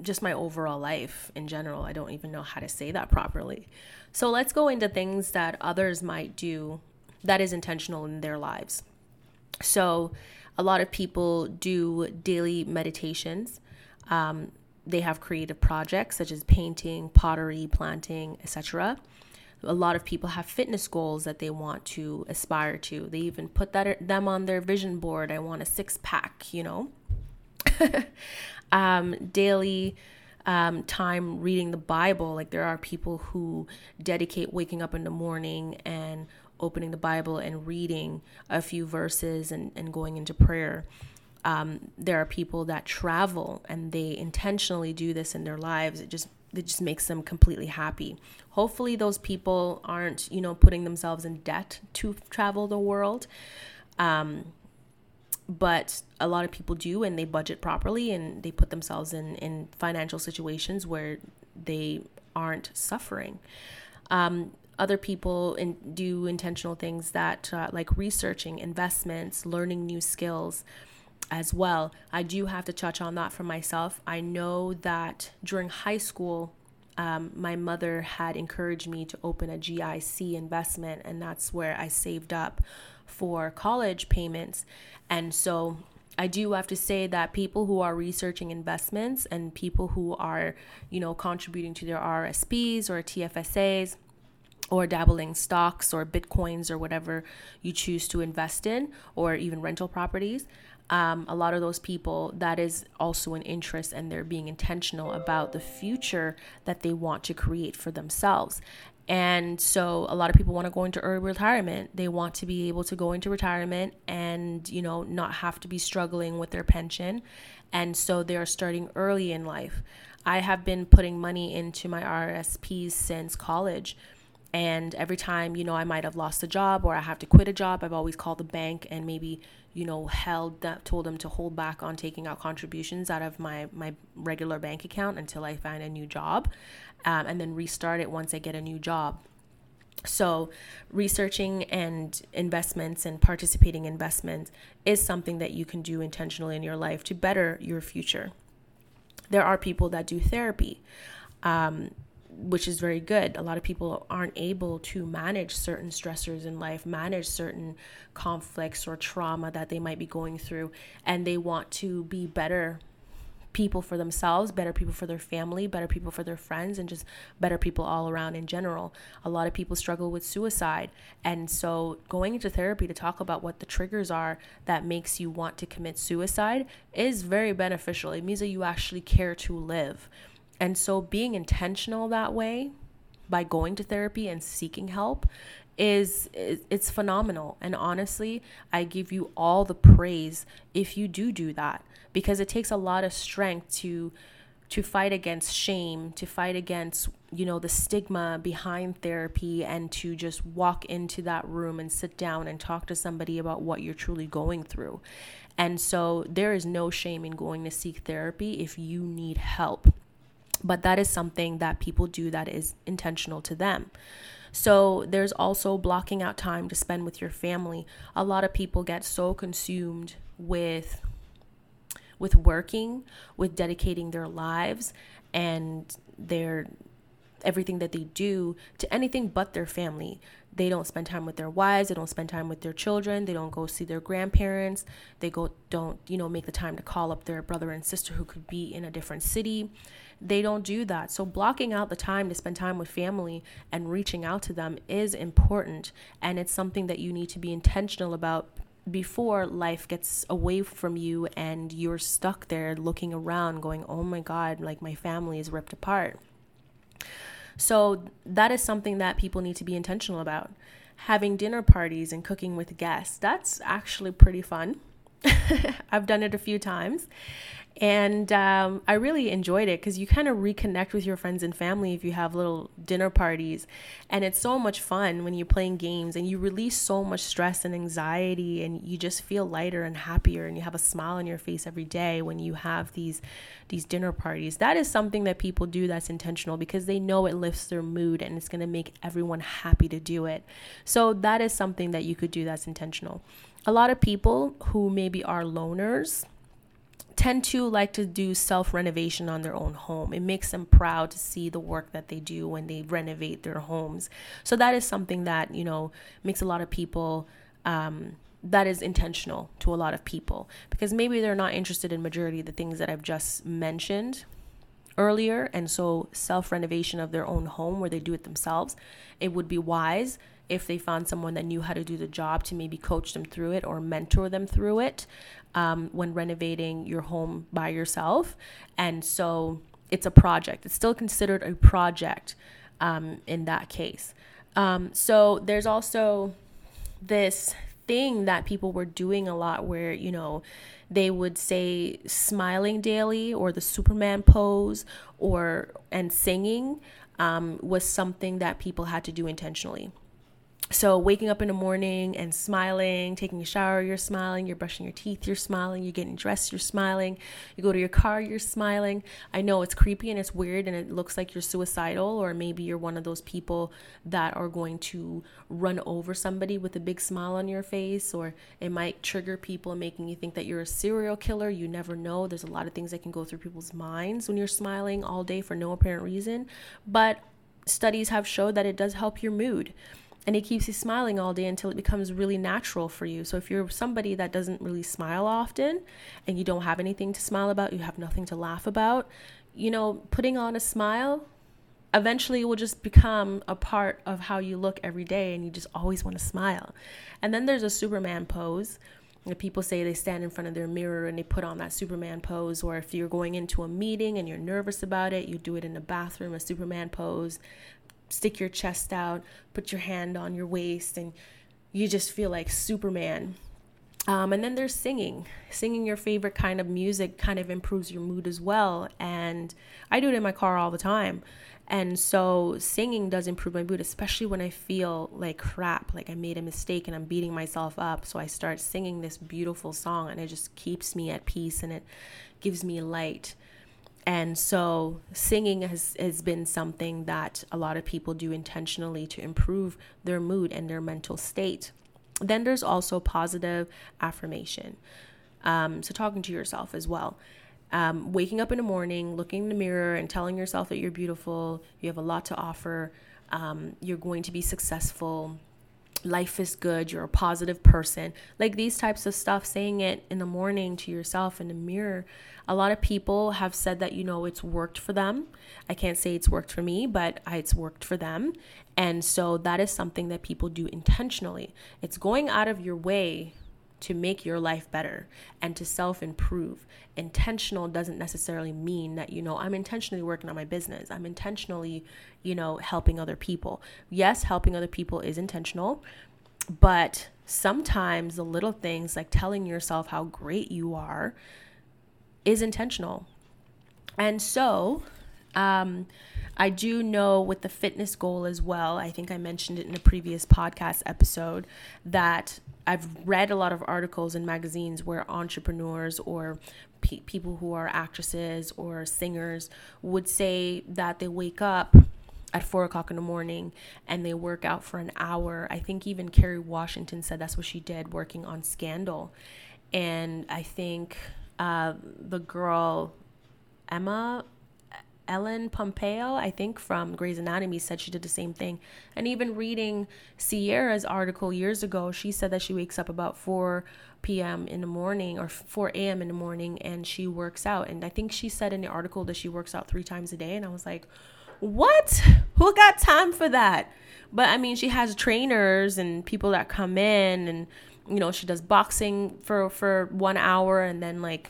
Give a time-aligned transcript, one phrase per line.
[0.01, 1.83] just my overall life in general.
[1.83, 3.67] I don't even know how to say that properly.
[4.11, 6.81] So let's go into things that others might do
[7.23, 8.83] that is intentional in their lives.
[9.61, 10.11] So,
[10.57, 13.59] a lot of people do daily meditations.
[14.09, 14.51] Um,
[14.85, 18.97] they have creative projects such as painting, pottery, planting, etc.
[19.63, 23.07] A lot of people have fitness goals that they want to aspire to.
[23.07, 25.31] They even put that them on their vision board.
[25.31, 26.91] I want a six pack, you know.
[28.71, 29.95] um, daily
[30.45, 32.35] um, time reading the Bible.
[32.35, 33.67] Like there are people who
[34.01, 36.27] dedicate waking up in the morning and
[36.59, 40.85] opening the Bible and reading a few verses and, and going into prayer.
[41.45, 45.99] Um, there are people that travel and they intentionally do this in their lives.
[45.99, 48.15] It just it just makes them completely happy.
[48.51, 53.27] Hopefully, those people aren't you know putting themselves in debt to travel the world.
[53.99, 54.53] Um,
[55.47, 59.35] but a lot of people do and they budget properly and they put themselves in
[59.35, 61.17] in financial situations where
[61.55, 62.01] they
[62.35, 63.39] aren't suffering.
[64.09, 70.63] Um, other people in, do intentional things that uh, like researching investments learning new skills
[71.29, 71.93] as well.
[72.11, 74.01] I do have to touch on that for myself.
[74.05, 76.53] I know that during high school
[76.97, 81.87] um, my mother had encouraged me to open a gic investment and that's where i
[81.87, 82.61] saved up
[83.05, 84.65] for college payments
[85.09, 85.77] and so
[86.17, 90.55] I do have to say that people who are researching investments and people who are,
[90.89, 93.95] you know, contributing to their RSPs or TFSAs
[94.69, 97.23] or dabbling stocks or bitcoins or whatever
[97.61, 100.47] you choose to invest in or even rental properties,
[100.89, 105.11] um, a lot of those people, that is also an interest and they're being intentional
[105.13, 106.35] about the future
[106.65, 108.61] that they want to create for themselves.
[109.07, 111.95] And so a lot of people want to go into early retirement.
[111.95, 115.67] They want to be able to go into retirement and, you know, not have to
[115.67, 117.21] be struggling with their pension.
[117.73, 119.81] And so they're starting early in life.
[120.25, 123.97] I have been putting money into my RSPs since college.
[124.53, 127.25] And every time, you know, I might have lost a job or I have to
[127.25, 129.41] quit a job, I've always called the bank and maybe,
[129.73, 133.39] you know, held that, told them to hold back on taking out contributions out of
[133.39, 136.49] my, my regular bank account until I find a new job
[137.03, 139.17] um, and then restart it once I get a new job.
[140.05, 140.49] So,
[140.91, 144.51] researching and investments and participating investments
[144.85, 148.31] is something that you can do intentionally in your life to better your future.
[149.29, 150.81] There are people that do therapy,
[151.41, 151.91] um,
[152.37, 153.35] which is very good.
[153.37, 157.75] A lot of people aren't able to manage certain stressors in life, manage certain
[158.13, 160.71] conflicts or trauma that they might be going through,
[161.05, 162.79] and they want to be better
[163.53, 167.05] people for themselves, better people for their family, better people for their friends, and just
[167.39, 168.93] better people all around in general.
[169.23, 170.89] A lot of people struggle with suicide.
[171.23, 175.29] And so going into therapy to talk about what the triggers are that makes you
[175.29, 178.11] want to commit suicide is very beneficial.
[178.11, 180.09] It means that you actually care to live.
[180.59, 182.71] And so being intentional that way
[183.29, 185.25] by going to therapy and seeking help
[185.75, 190.45] is it's phenomenal and honestly i give you all the praise
[190.75, 194.11] if you do do that because it takes a lot of strength to
[194.73, 200.15] to fight against shame, to fight against, you know, the stigma behind therapy and to
[200.15, 203.93] just walk into that room and sit down and talk to somebody about what you're
[203.93, 204.99] truly going through.
[205.59, 209.93] And so there is no shame in going to seek therapy if you need help.
[210.63, 213.91] But that is something that people do that is intentional to them.
[214.51, 217.87] So there's also blocking out time to spend with your family.
[218.15, 221.01] A lot of people get so consumed with
[222.19, 223.03] with working,
[223.35, 224.93] with dedicating their lives
[225.33, 226.67] and their
[227.43, 230.21] everything that they do to anything but their family.
[230.55, 233.33] They don't spend time with their wives, they don't spend time with their children, they
[233.33, 234.85] don't go see their grandparents,
[235.19, 238.13] they go don't, you know, make the time to call up their brother and sister
[238.13, 239.71] who could be in a different city.
[240.25, 241.11] They don't do that.
[241.11, 244.77] So, blocking out the time to spend time with family and reaching out to them
[244.87, 245.91] is important.
[246.21, 248.49] And it's something that you need to be intentional about
[248.89, 254.19] before life gets away from you and you're stuck there looking around, going, oh my
[254.19, 256.19] God, like my family is ripped apart.
[257.57, 260.51] So, that is something that people need to be intentional about.
[261.07, 264.79] Having dinner parties and cooking with guests, that's actually pretty fun.
[265.91, 267.07] I've done it a few times.
[267.81, 271.55] And um, I really enjoyed it because you kind of reconnect with your friends and
[271.55, 273.65] family if you have little dinner parties.
[274.09, 277.65] And it's so much fun when you're playing games and you release so much stress
[277.65, 281.25] and anxiety and you just feel lighter and happier and you have a smile on
[281.25, 283.21] your face every day when you have these
[283.69, 284.57] these dinner parties.
[284.57, 288.21] That is something that people do that's intentional because they know it lifts their mood
[288.21, 290.43] and it's going to make everyone happy to do it.
[290.85, 293.23] So that is something that you could do that's intentional.
[293.65, 296.25] A lot of people who maybe are loners
[297.15, 300.13] tend to like to do self renovation on their own home.
[300.13, 303.59] It makes them proud to see the work that they do when they renovate their
[303.59, 304.09] homes.
[304.43, 305.91] So that is something that, you know,
[306.23, 307.27] makes a lot of people
[307.65, 312.01] um, that is intentional to a lot of people because maybe they're not interested in
[312.01, 314.25] majority of the things that I've just mentioned
[314.97, 318.75] earlier and so self renovation of their own home where they do it themselves
[319.19, 322.43] it would be wise if they found someone that knew how to do the job
[322.43, 325.07] to maybe coach them through it or mentor them through it
[325.55, 328.35] um, when renovating your home by yourself.
[328.77, 332.35] And so it's a project, it's still considered a project
[332.81, 334.13] um, in that case.
[334.55, 336.33] Um, so there's also
[337.01, 337.55] this
[337.87, 340.41] thing that people were doing a lot where, you know,
[340.89, 344.85] they would say smiling daily or the Superman pose
[345.17, 346.79] or and singing
[347.19, 349.91] um, was something that people had to do intentionally.
[350.73, 354.87] So, waking up in the morning and smiling, taking a shower, you're smiling, you're brushing
[354.87, 357.19] your teeth, you're smiling, you're getting dressed, you're smiling,
[357.55, 359.03] you go to your car, you're smiling.
[359.31, 362.63] I know it's creepy and it's weird and it looks like you're suicidal, or maybe
[362.63, 363.71] you're one of those people
[364.03, 368.33] that are going to run over somebody with a big smile on your face, or
[368.59, 371.51] it might trigger people, making you think that you're a serial killer.
[371.51, 372.25] You never know.
[372.25, 375.23] There's a lot of things that can go through people's minds when you're smiling all
[375.23, 376.47] day for no apparent reason.
[376.87, 377.19] But
[377.65, 379.73] studies have showed that it does help your mood
[380.25, 383.23] and it keeps you smiling all day until it becomes really natural for you.
[383.23, 385.81] So if you're somebody that doesn't really smile often
[386.25, 389.09] and you don't have anything to smile about, you have nothing to laugh about,
[389.53, 391.25] you know, putting on a smile
[391.93, 395.51] eventually it will just become a part of how you look every day and you
[395.51, 396.73] just always want to smile.
[397.21, 398.79] And then there's a Superman pose.
[399.37, 402.19] People say they stand in front of their mirror and they put on that Superman
[402.19, 405.55] pose, or if you're going into a meeting and you're nervous about it, you do
[405.55, 407.39] it in the bathroom, a Superman pose
[408.13, 411.13] stick your chest out, put your hand on your waist, and
[411.71, 413.35] you just feel like Superman.
[414.07, 415.27] Um, and then there's singing.
[415.49, 418.89] Singing your favorite kind of music kind of improves your mood as well.
[418.99, 419.53] And
[419.89, 421.23] I do it in my car all the time.
[421.67, 426.15] And so singing does improve my mood, especially when I feel like crap, like I
[426.15, 428.05] made a mistake and I'm beating myself up.
[428.05, 431.71] So I start singing this beautiful song and it just keeps me at peace and
[431.71, 431.83] it
[432.41, 433.35] gives me light.
[434.05, 439.21] And so singing has, has been something that a lot of people do intentionally to
[439.21, 441.71] improve their mood and their mental state.
[442.19, 443.67] Then there's also positive
[444.01, 444.77] affirmation.
[445.43, 447.17] Um, so talking to yourself as well.
[447.71, 450.91] Um, waking up in the morning, looking in the mirror, and telling yourself that you're
[450.91, 452.91] beautiful, you have a lot to offer,
[453.31, 455.39] um, you're going to be successful,
[456.05, 458.13] life is good, you're a positive person.
[458.39, 462.05] Like these types of stuff, saying it in the morning to yourself in the mirror.
[462.47, 465.27] A lot of people have said that, you know, it's worked for them.
[465.69, 468.33] I can't say it's worked for me, but it's worked for them.
[468.75, 471.53] And so that is something that people do intentionally.
[471.81, 473.33] It's going out of your way
[473.83, 475.07] to make your life better
[475.41, 476.65] and to self improve.
[476.95, 480.89] Intentional doesn't necessarily mean that, you know, I'm intentionally working on my business.
[480.89, 481.83] I'm intentionally,
[482.21, 483.61] you know, helping other people.
[483.89, 485.83] Yes, helping other people is intentional,
[486.61, 491.13] but sometimes the little things like telling yourself how great you are
[492.23, 493.05] is intentional.
[493.97, 494.83] And so,
[495.35, 495.87] um,
[496.37, 499.75] I do know with the fitness goal as well, I think I mentioned it in
[499.75, 501.45] a previous podcast episode,
[501.85, 506.39] that I've read a lot of articles in magazines where entrepreneurs or
[506.81, 509.49] pe- people who are actresses or singers
[509.81, 511.75] would say that they wake up
[512.33, 513.51] at four o'clock in the morning
[513.87, 515.47] and they work out for an hour.
[515.51, 519.13] I think even Kerry Washington said that's what she did working on Scandal.
[519.71, 520.97] And I think
[521.39, 522.93] uh, the girl,
[523.69, 524.25] Emma,
[525.07, 528.59] Ellen Pompeo, I think from Grey's Anatomy, said she did the same thing.
[528.95, 529.87] And even reading
[530.17, 533.63] Ciara's article years ago, she said that she wakes up about 4
[534.01, 534.47] p.m.
[534.47, 536.01] in the morning or 4 a.m.
[536.01, 537.69] in the morning and she works out.
[537.69, 540.17] And I think she said in the article that she works out three times a
[540.17, 540.35] day.
[540.35, 540.87] And I was like,
[541.39, 542.03] what?
[542.35, 543.71] Who got time for that?
[544.11, 547.47] But I mean, she has trainers and people that come in and
[547.89, 551.29] you know, she does boxing for for 1 hour and then like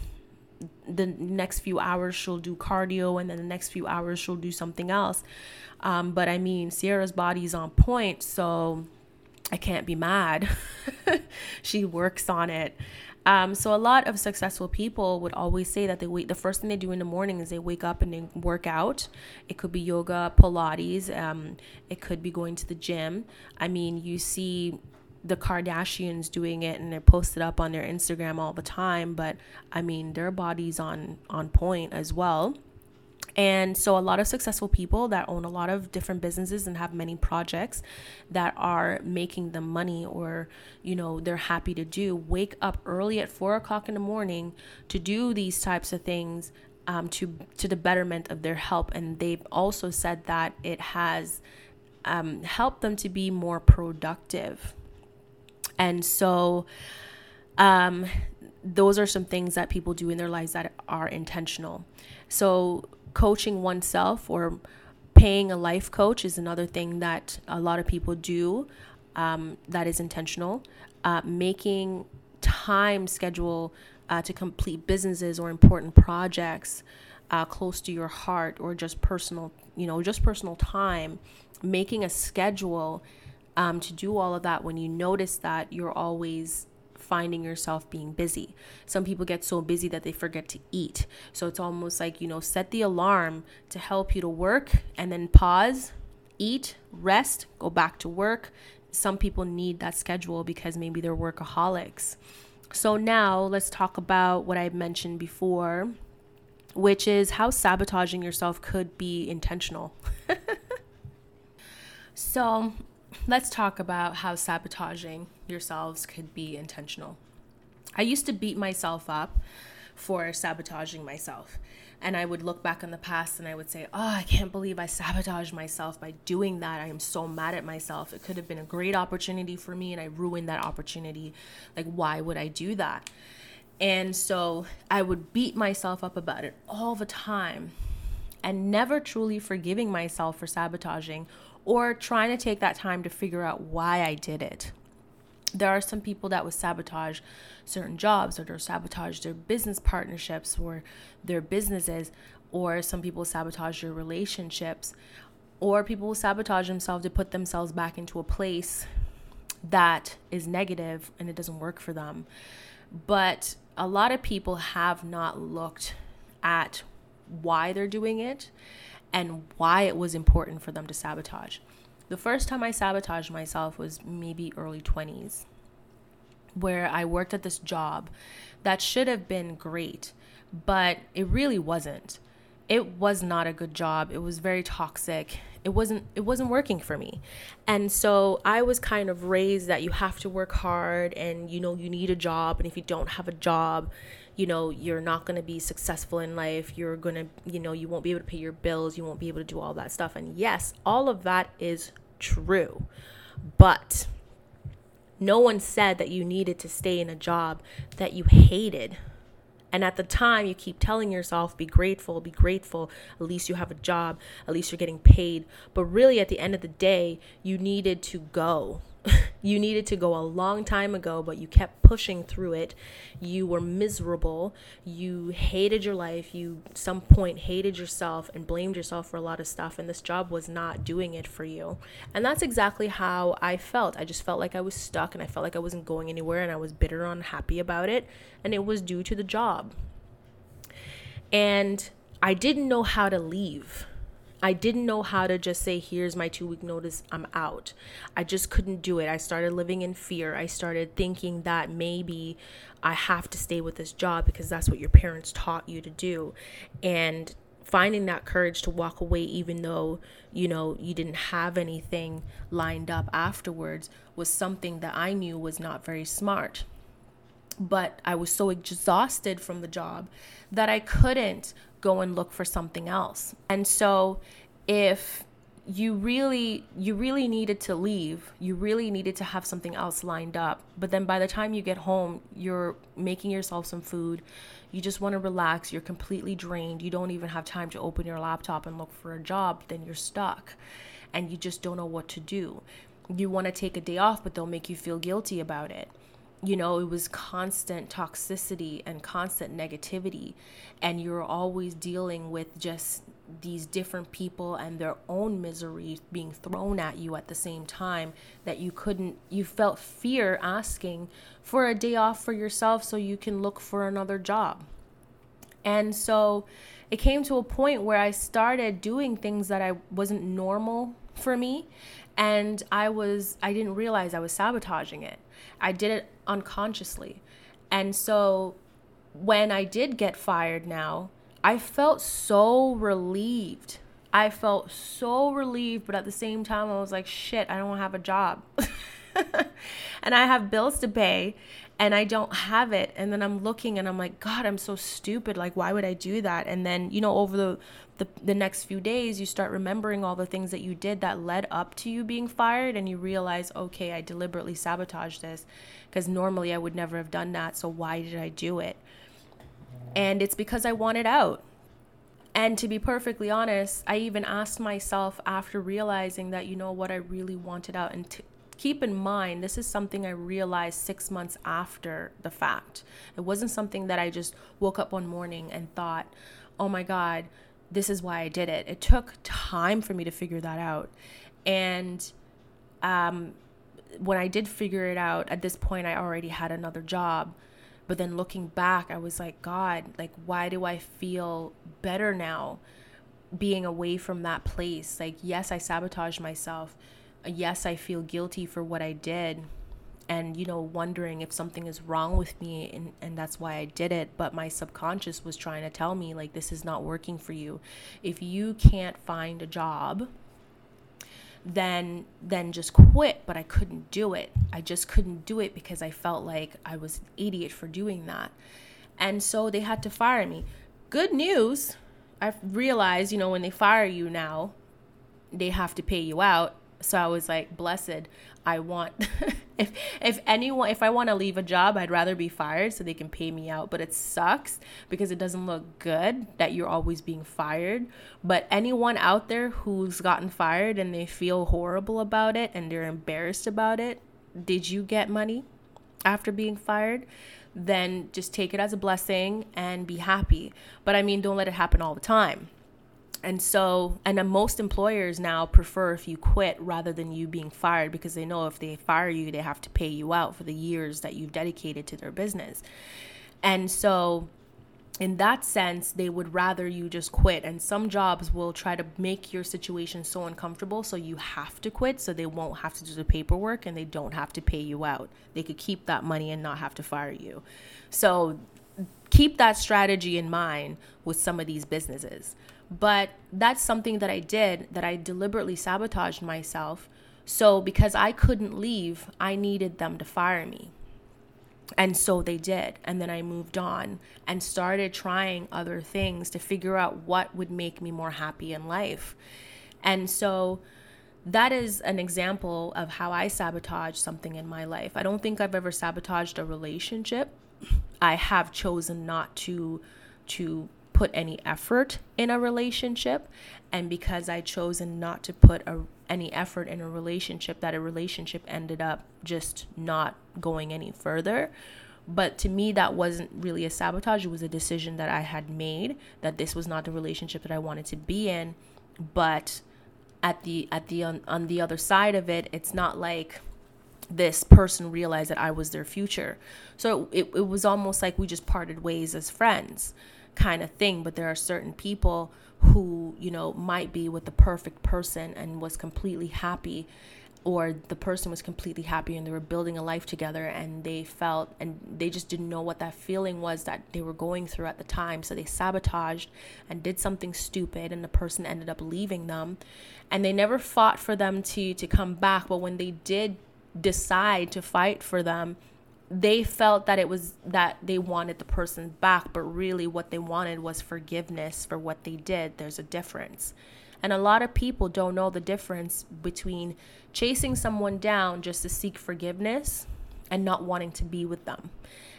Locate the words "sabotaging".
107.49-108.23, 114.35-115.27, 120.33-121.05, 140.47-141.27, 324.31-325.03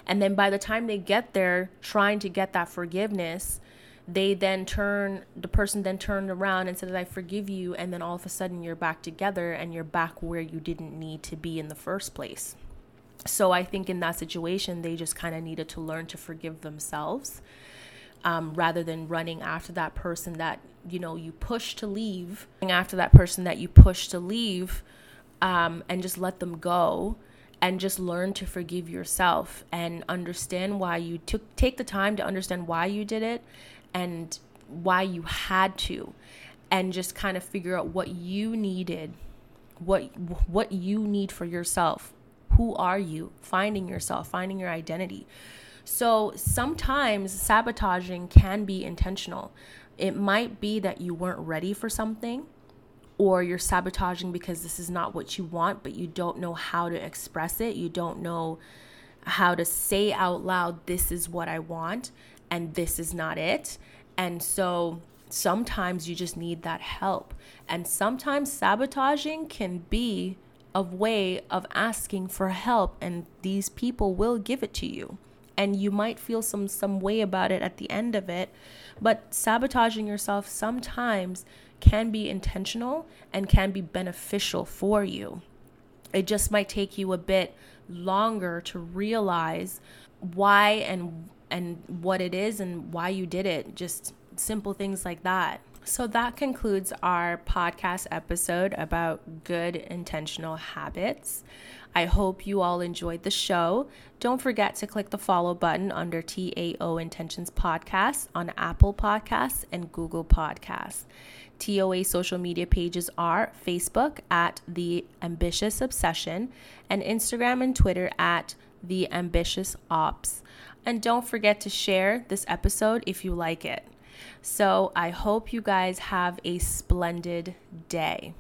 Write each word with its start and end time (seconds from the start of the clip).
And 0.07 0.21
then 0.21 0.35
by 0.35 0.51
the 0.51 0.59
time 0.59 0.87
they 0.87 0.99
get 0.99 1.35
there, 1.35 1.71
trying 1.83 2.19
to 2.21 2.29
get 2.29 2.53
that 2.55 2.69
forgiveness, 2.69 3.61
they 4.07 4.35
then 4.35 4.67
turn, 4.67 5.25
the 5.37 5.49
person 5.49 5.83
then 5.83 5.99
turned 5.99 6.31
around 6.31 6.69
and 6.69 6.77
said 6.77 6.95
I 6.95 7.05
forgive 7.05 7.51
you. 7.51 7.75
And 7.75 7.93
then 7.93 8.03
all 8.03 8.15
of 8.15 8.25
a 8.25 8.31
sudden 8.31 8.63
you're 8.63 8.75
back 8.75 9.03
together 9.03 9.53
and 9.53 9.75
you're 9.75 9.85
back 9.85 10.23
where 10.23 10.41
you 10.41 10.61
didn't 10.61 10.99
need 10.99 11.23
to 11.25 11.37
be 11.37 11.59
in 11.59 11.69
the 11.69 11.75
first 11.75 12.15
place. 12.15 12.57
So 13.27 13.53
I 13.53 13.65
think 13.65 13.89
in 13.89 14.01
that 14.01 14.19
situation, 14.19 14.83
they 14.83 14.97
just 14.97 15.17
kind 15.17 15.35
of 15.35 15.43
needed 15.43 15.69
to 15.71 15.81
learn 15.81 16.07
to 16.07 16.19
forgive 16.19 16.61
themselves 16.61 17.41
um, 18.25 18.55
rather 18.55 18.83
than 18.83 19.09
running 19.09 19.43
after 19.43 19.73
that 19.73 19.95
person 19.95 20.35
that, 20.35 20.61
you 20.89 20.99
know, 20.99 21.17
you 21.17 21.33
push 21.33 21.75
to 21.77 21.87
leave, 21.87 22.47
after 22.63 22.97
that 22.97 23.13
person 23.13 23.45
that 23.45 23.59
you 23.59 23.69
push 23.69 24.09
to 24.09 24.19
leave 24.19 24.83
um, 25.41 25.85
and 25.89 26.03
just 26.03 26.19
let 26.19 26.41
them 26.41 26.59
go 26.59 27.17
and 27.61 27.81
just 27.81 27.99
learn 27.99 28.33
to 28.35 28.47
forgive 28.47 28.89
yourself 28.89 29.65
and 29.71 30.05
understand 30.09 30.81
why 30.81 30.97
you 30.97 31.19
took 31.19 31.55
take 31.57 31.77
the 31.77 31.85
time 31.85 32.17
to 32.17 32.25
understand 32.25 32.67
why 32.67 32.87
you 32.87 33.05
did 33.05 33.23
it 33.23 33.43
and 33.93 34.39
why 34.69 35.03
you 35.03 35.23
had 35.23 35.77
to 35.77 36.13
and 36.71 36.93
just 36.93 37.15
kind 37.15 37.37
of 37.37 37.43
figure 37.43 37.79
out 37.79 37.87
what 37.89 38.09
you 38.09 38.57
needed 38.57 39.13
what 39.79 40.03
what 40.49 40.73
you 40.73 41.07
need 41.07 41.31
for 41.31 41.45
yourself 41.45 42.14
who 42.57 42.75
are 42.75 42.99
you 42.99 43.33
finding 43.41 43.89
yourself 43.89 44.29
finding 44.29 44.59
your 44.59 44.71
identity. 44.71 45.27
So 45.85 46.33
sometimes 46.37 47.33
sabotaging 47.33 48.29
can 48.29 48.65
be 48.65 48.85
intentional. 48.85 49.53
It 49.99 50.17
might 50.17 50.61
be 50.61 50.81
that 50.81 51.01
you 51.01 51.15
weren't 51.15 51.41
ready 51.41 51.73
for 51.73 51.89
something 51.89 52.47
or 53.19 53.43
you're 53.43 53.59
sabotaging 53.59 54.33
because 54.33 54.63
this 54.63 54.79
is 54.79 54.91
not 54.91 55.15
what 55.15 55.39
you 55.39 55.45
want 55.45 55.83
but 55.83 55.95
you 55.95 56.07
don't 56.07 56.39
know 56.39 56.55
how 56.55 56.89
to 56.89 56.97
express 56.97 57.61
it. 57.61 57.77
You 57.77 57.89
don't 57.89 58.21
know 58.21 58.59
how 59.27 59.55
to 59.55 59.65
say 59.65 60.13
out 60.13 60.45
loud 60.45 60.87
this 60.87 61.11
is 61.11 61.31
what 61.31 61.49
i 61.49 61.59
want 61.59 62.11
and 62.51 62.75
this 62.75 62.99
is 62.99 63.15
not 63.15 63.39
it. 63.39 63.79
And 64.17 64.43
so 64.43 65.01
sometimes 65.29 66.09
you 66.09 66.15
just 66.15 66.37
need 66.37 66.63
that 66.63 66.81
help. 66.81 67.35
And 67.69 67.87
sometimes 67.87 68.53
sabotaging 68.53 69.49
can 69.49 69.79
be 69.91 70.37
a 70.75 70.83
way 70.83 71.41
of 71.51 71.67
asking 71.75 72.29
for 72.29 72.49
help 72.49 72.97
and 73.01 73.27
these 73.43 73.69
people 73.69 74.15
will 74.15 74.39
give 74.39 74.63
it 74.63 74.75
to 74.75 74.87
you. 74.87 75.19
And 75.57 75.77
you 75.77 75.93
might 75.93 76.19
feel 76.19 76.43
some 76.43 76.67
some 76.67 76.99
way 76.99 77.21
about 77.21 77.53
it 77.53 77.63
at 77.63 77.77
the 77.77 77.89
end 77.91 78.17
of 78.17 78.29
it 78.29 78.51
but 79.01 79.35
sabotaging 79.35 80.07
yourself 80.07 80.49
sometimes 80.49 81.45
can 81.81 82.11
be 82.11 82.29
intentional 82.29 83.07
and 83.33 83.49
can 83.49 83.71
be 83.71 83.81
beneficial 83.81 84.65
for 84.65 85.05
you. 85.05 85.43
It 86.13 86.27
just 86.27 86.51
might 86.51 86.69
take 86.69 86.97
you 86.97 87.13
a 87.13 87.19
bit 87.19 87.55
longer 87.89 88.61
to 88.63 88.79
realize 88.79 89.81
why 90.21 90.71
and 90.71 91.29
and 91.51 91.83
what 91.87 92.21
it 92.21 92.35
is 92.35 92.61
and 92.61 92.93
why 92.93 93.11
you 93.11 93.27
did 93.27 93.47
it. 93.47 93.75
Just 93.75 94.15
simple 94.37 94.73
things 94.73 95.05
like 95.05 95.23
that 95.23 95.61
so 95.85 96.07
that 96.07 96.37
concludes 96.37 96.93
our 97.03 97.41
podcast 97.47 98.07
episode 98.11 98.75
about 98.79 99.45
good 99.45 99.77
intentional 99.77 100.57
habits. 100.57 101.45
I 101.95 102.07
hope 102.07 102.47
you 102.47 102.63
all 102.63 102.81
enjoyed 102.81 103.23
the 103.23 103.31
show. 103.31 103.89
Don't 104.19 104.41
forget 104.41 104.75
to 104.77 104.87
click 104.87 105.11
the 105.11 105.19
follow 105.19 105.55
button 105.55 105.93
under 105.93 106.23
TAO 106.23 106.97
Intentions 106.97 107.51
Podcast 107.51 108.29
on 108.35 108.53
Apple 108.57 108.95
Podcasts 108.95 109.65
and 109.71 109.93
Google 109.93 110.25
Podcasts. 110.25 111.05
TOA 111.59 112.03
social 112.03 112.39
media 112.39 112.67
pages 112.67 113.11
are 113.17 113.53
Facebook 113.65 114.19
at 114.31 114.61
The 114.67 115.05
Ambitious 115.23 115.81
Obsession 115.81 116.51
and 116.91 117.03
Instagram 117.03 117.63
and 117.63 117.77
Twitter 117.77 118.11
at 118.19 118.55
The 118.83 119.11
Ambitious 119.13 119.77
Ops. 119.91 120.43
And 120.85 121.01
don't 121.01 121.29
forget 121.29 121.61
to 121.61 121.71
share 121.71 122.25
this 122.29 122.45
episode 122.49 123.05
if 123.07 123.25
you 123.25 123.35
like 123.35 123.65
it. 123.65 123.85
So 124.43 124.93
I 124.95 125.11
hope 125.11 125.53
you 125.53 125.61
guys 125.61 125.99
have 125.99 126.39
a 126.45 126.59
splendid 126.59 127.55
day. 127.89 128.35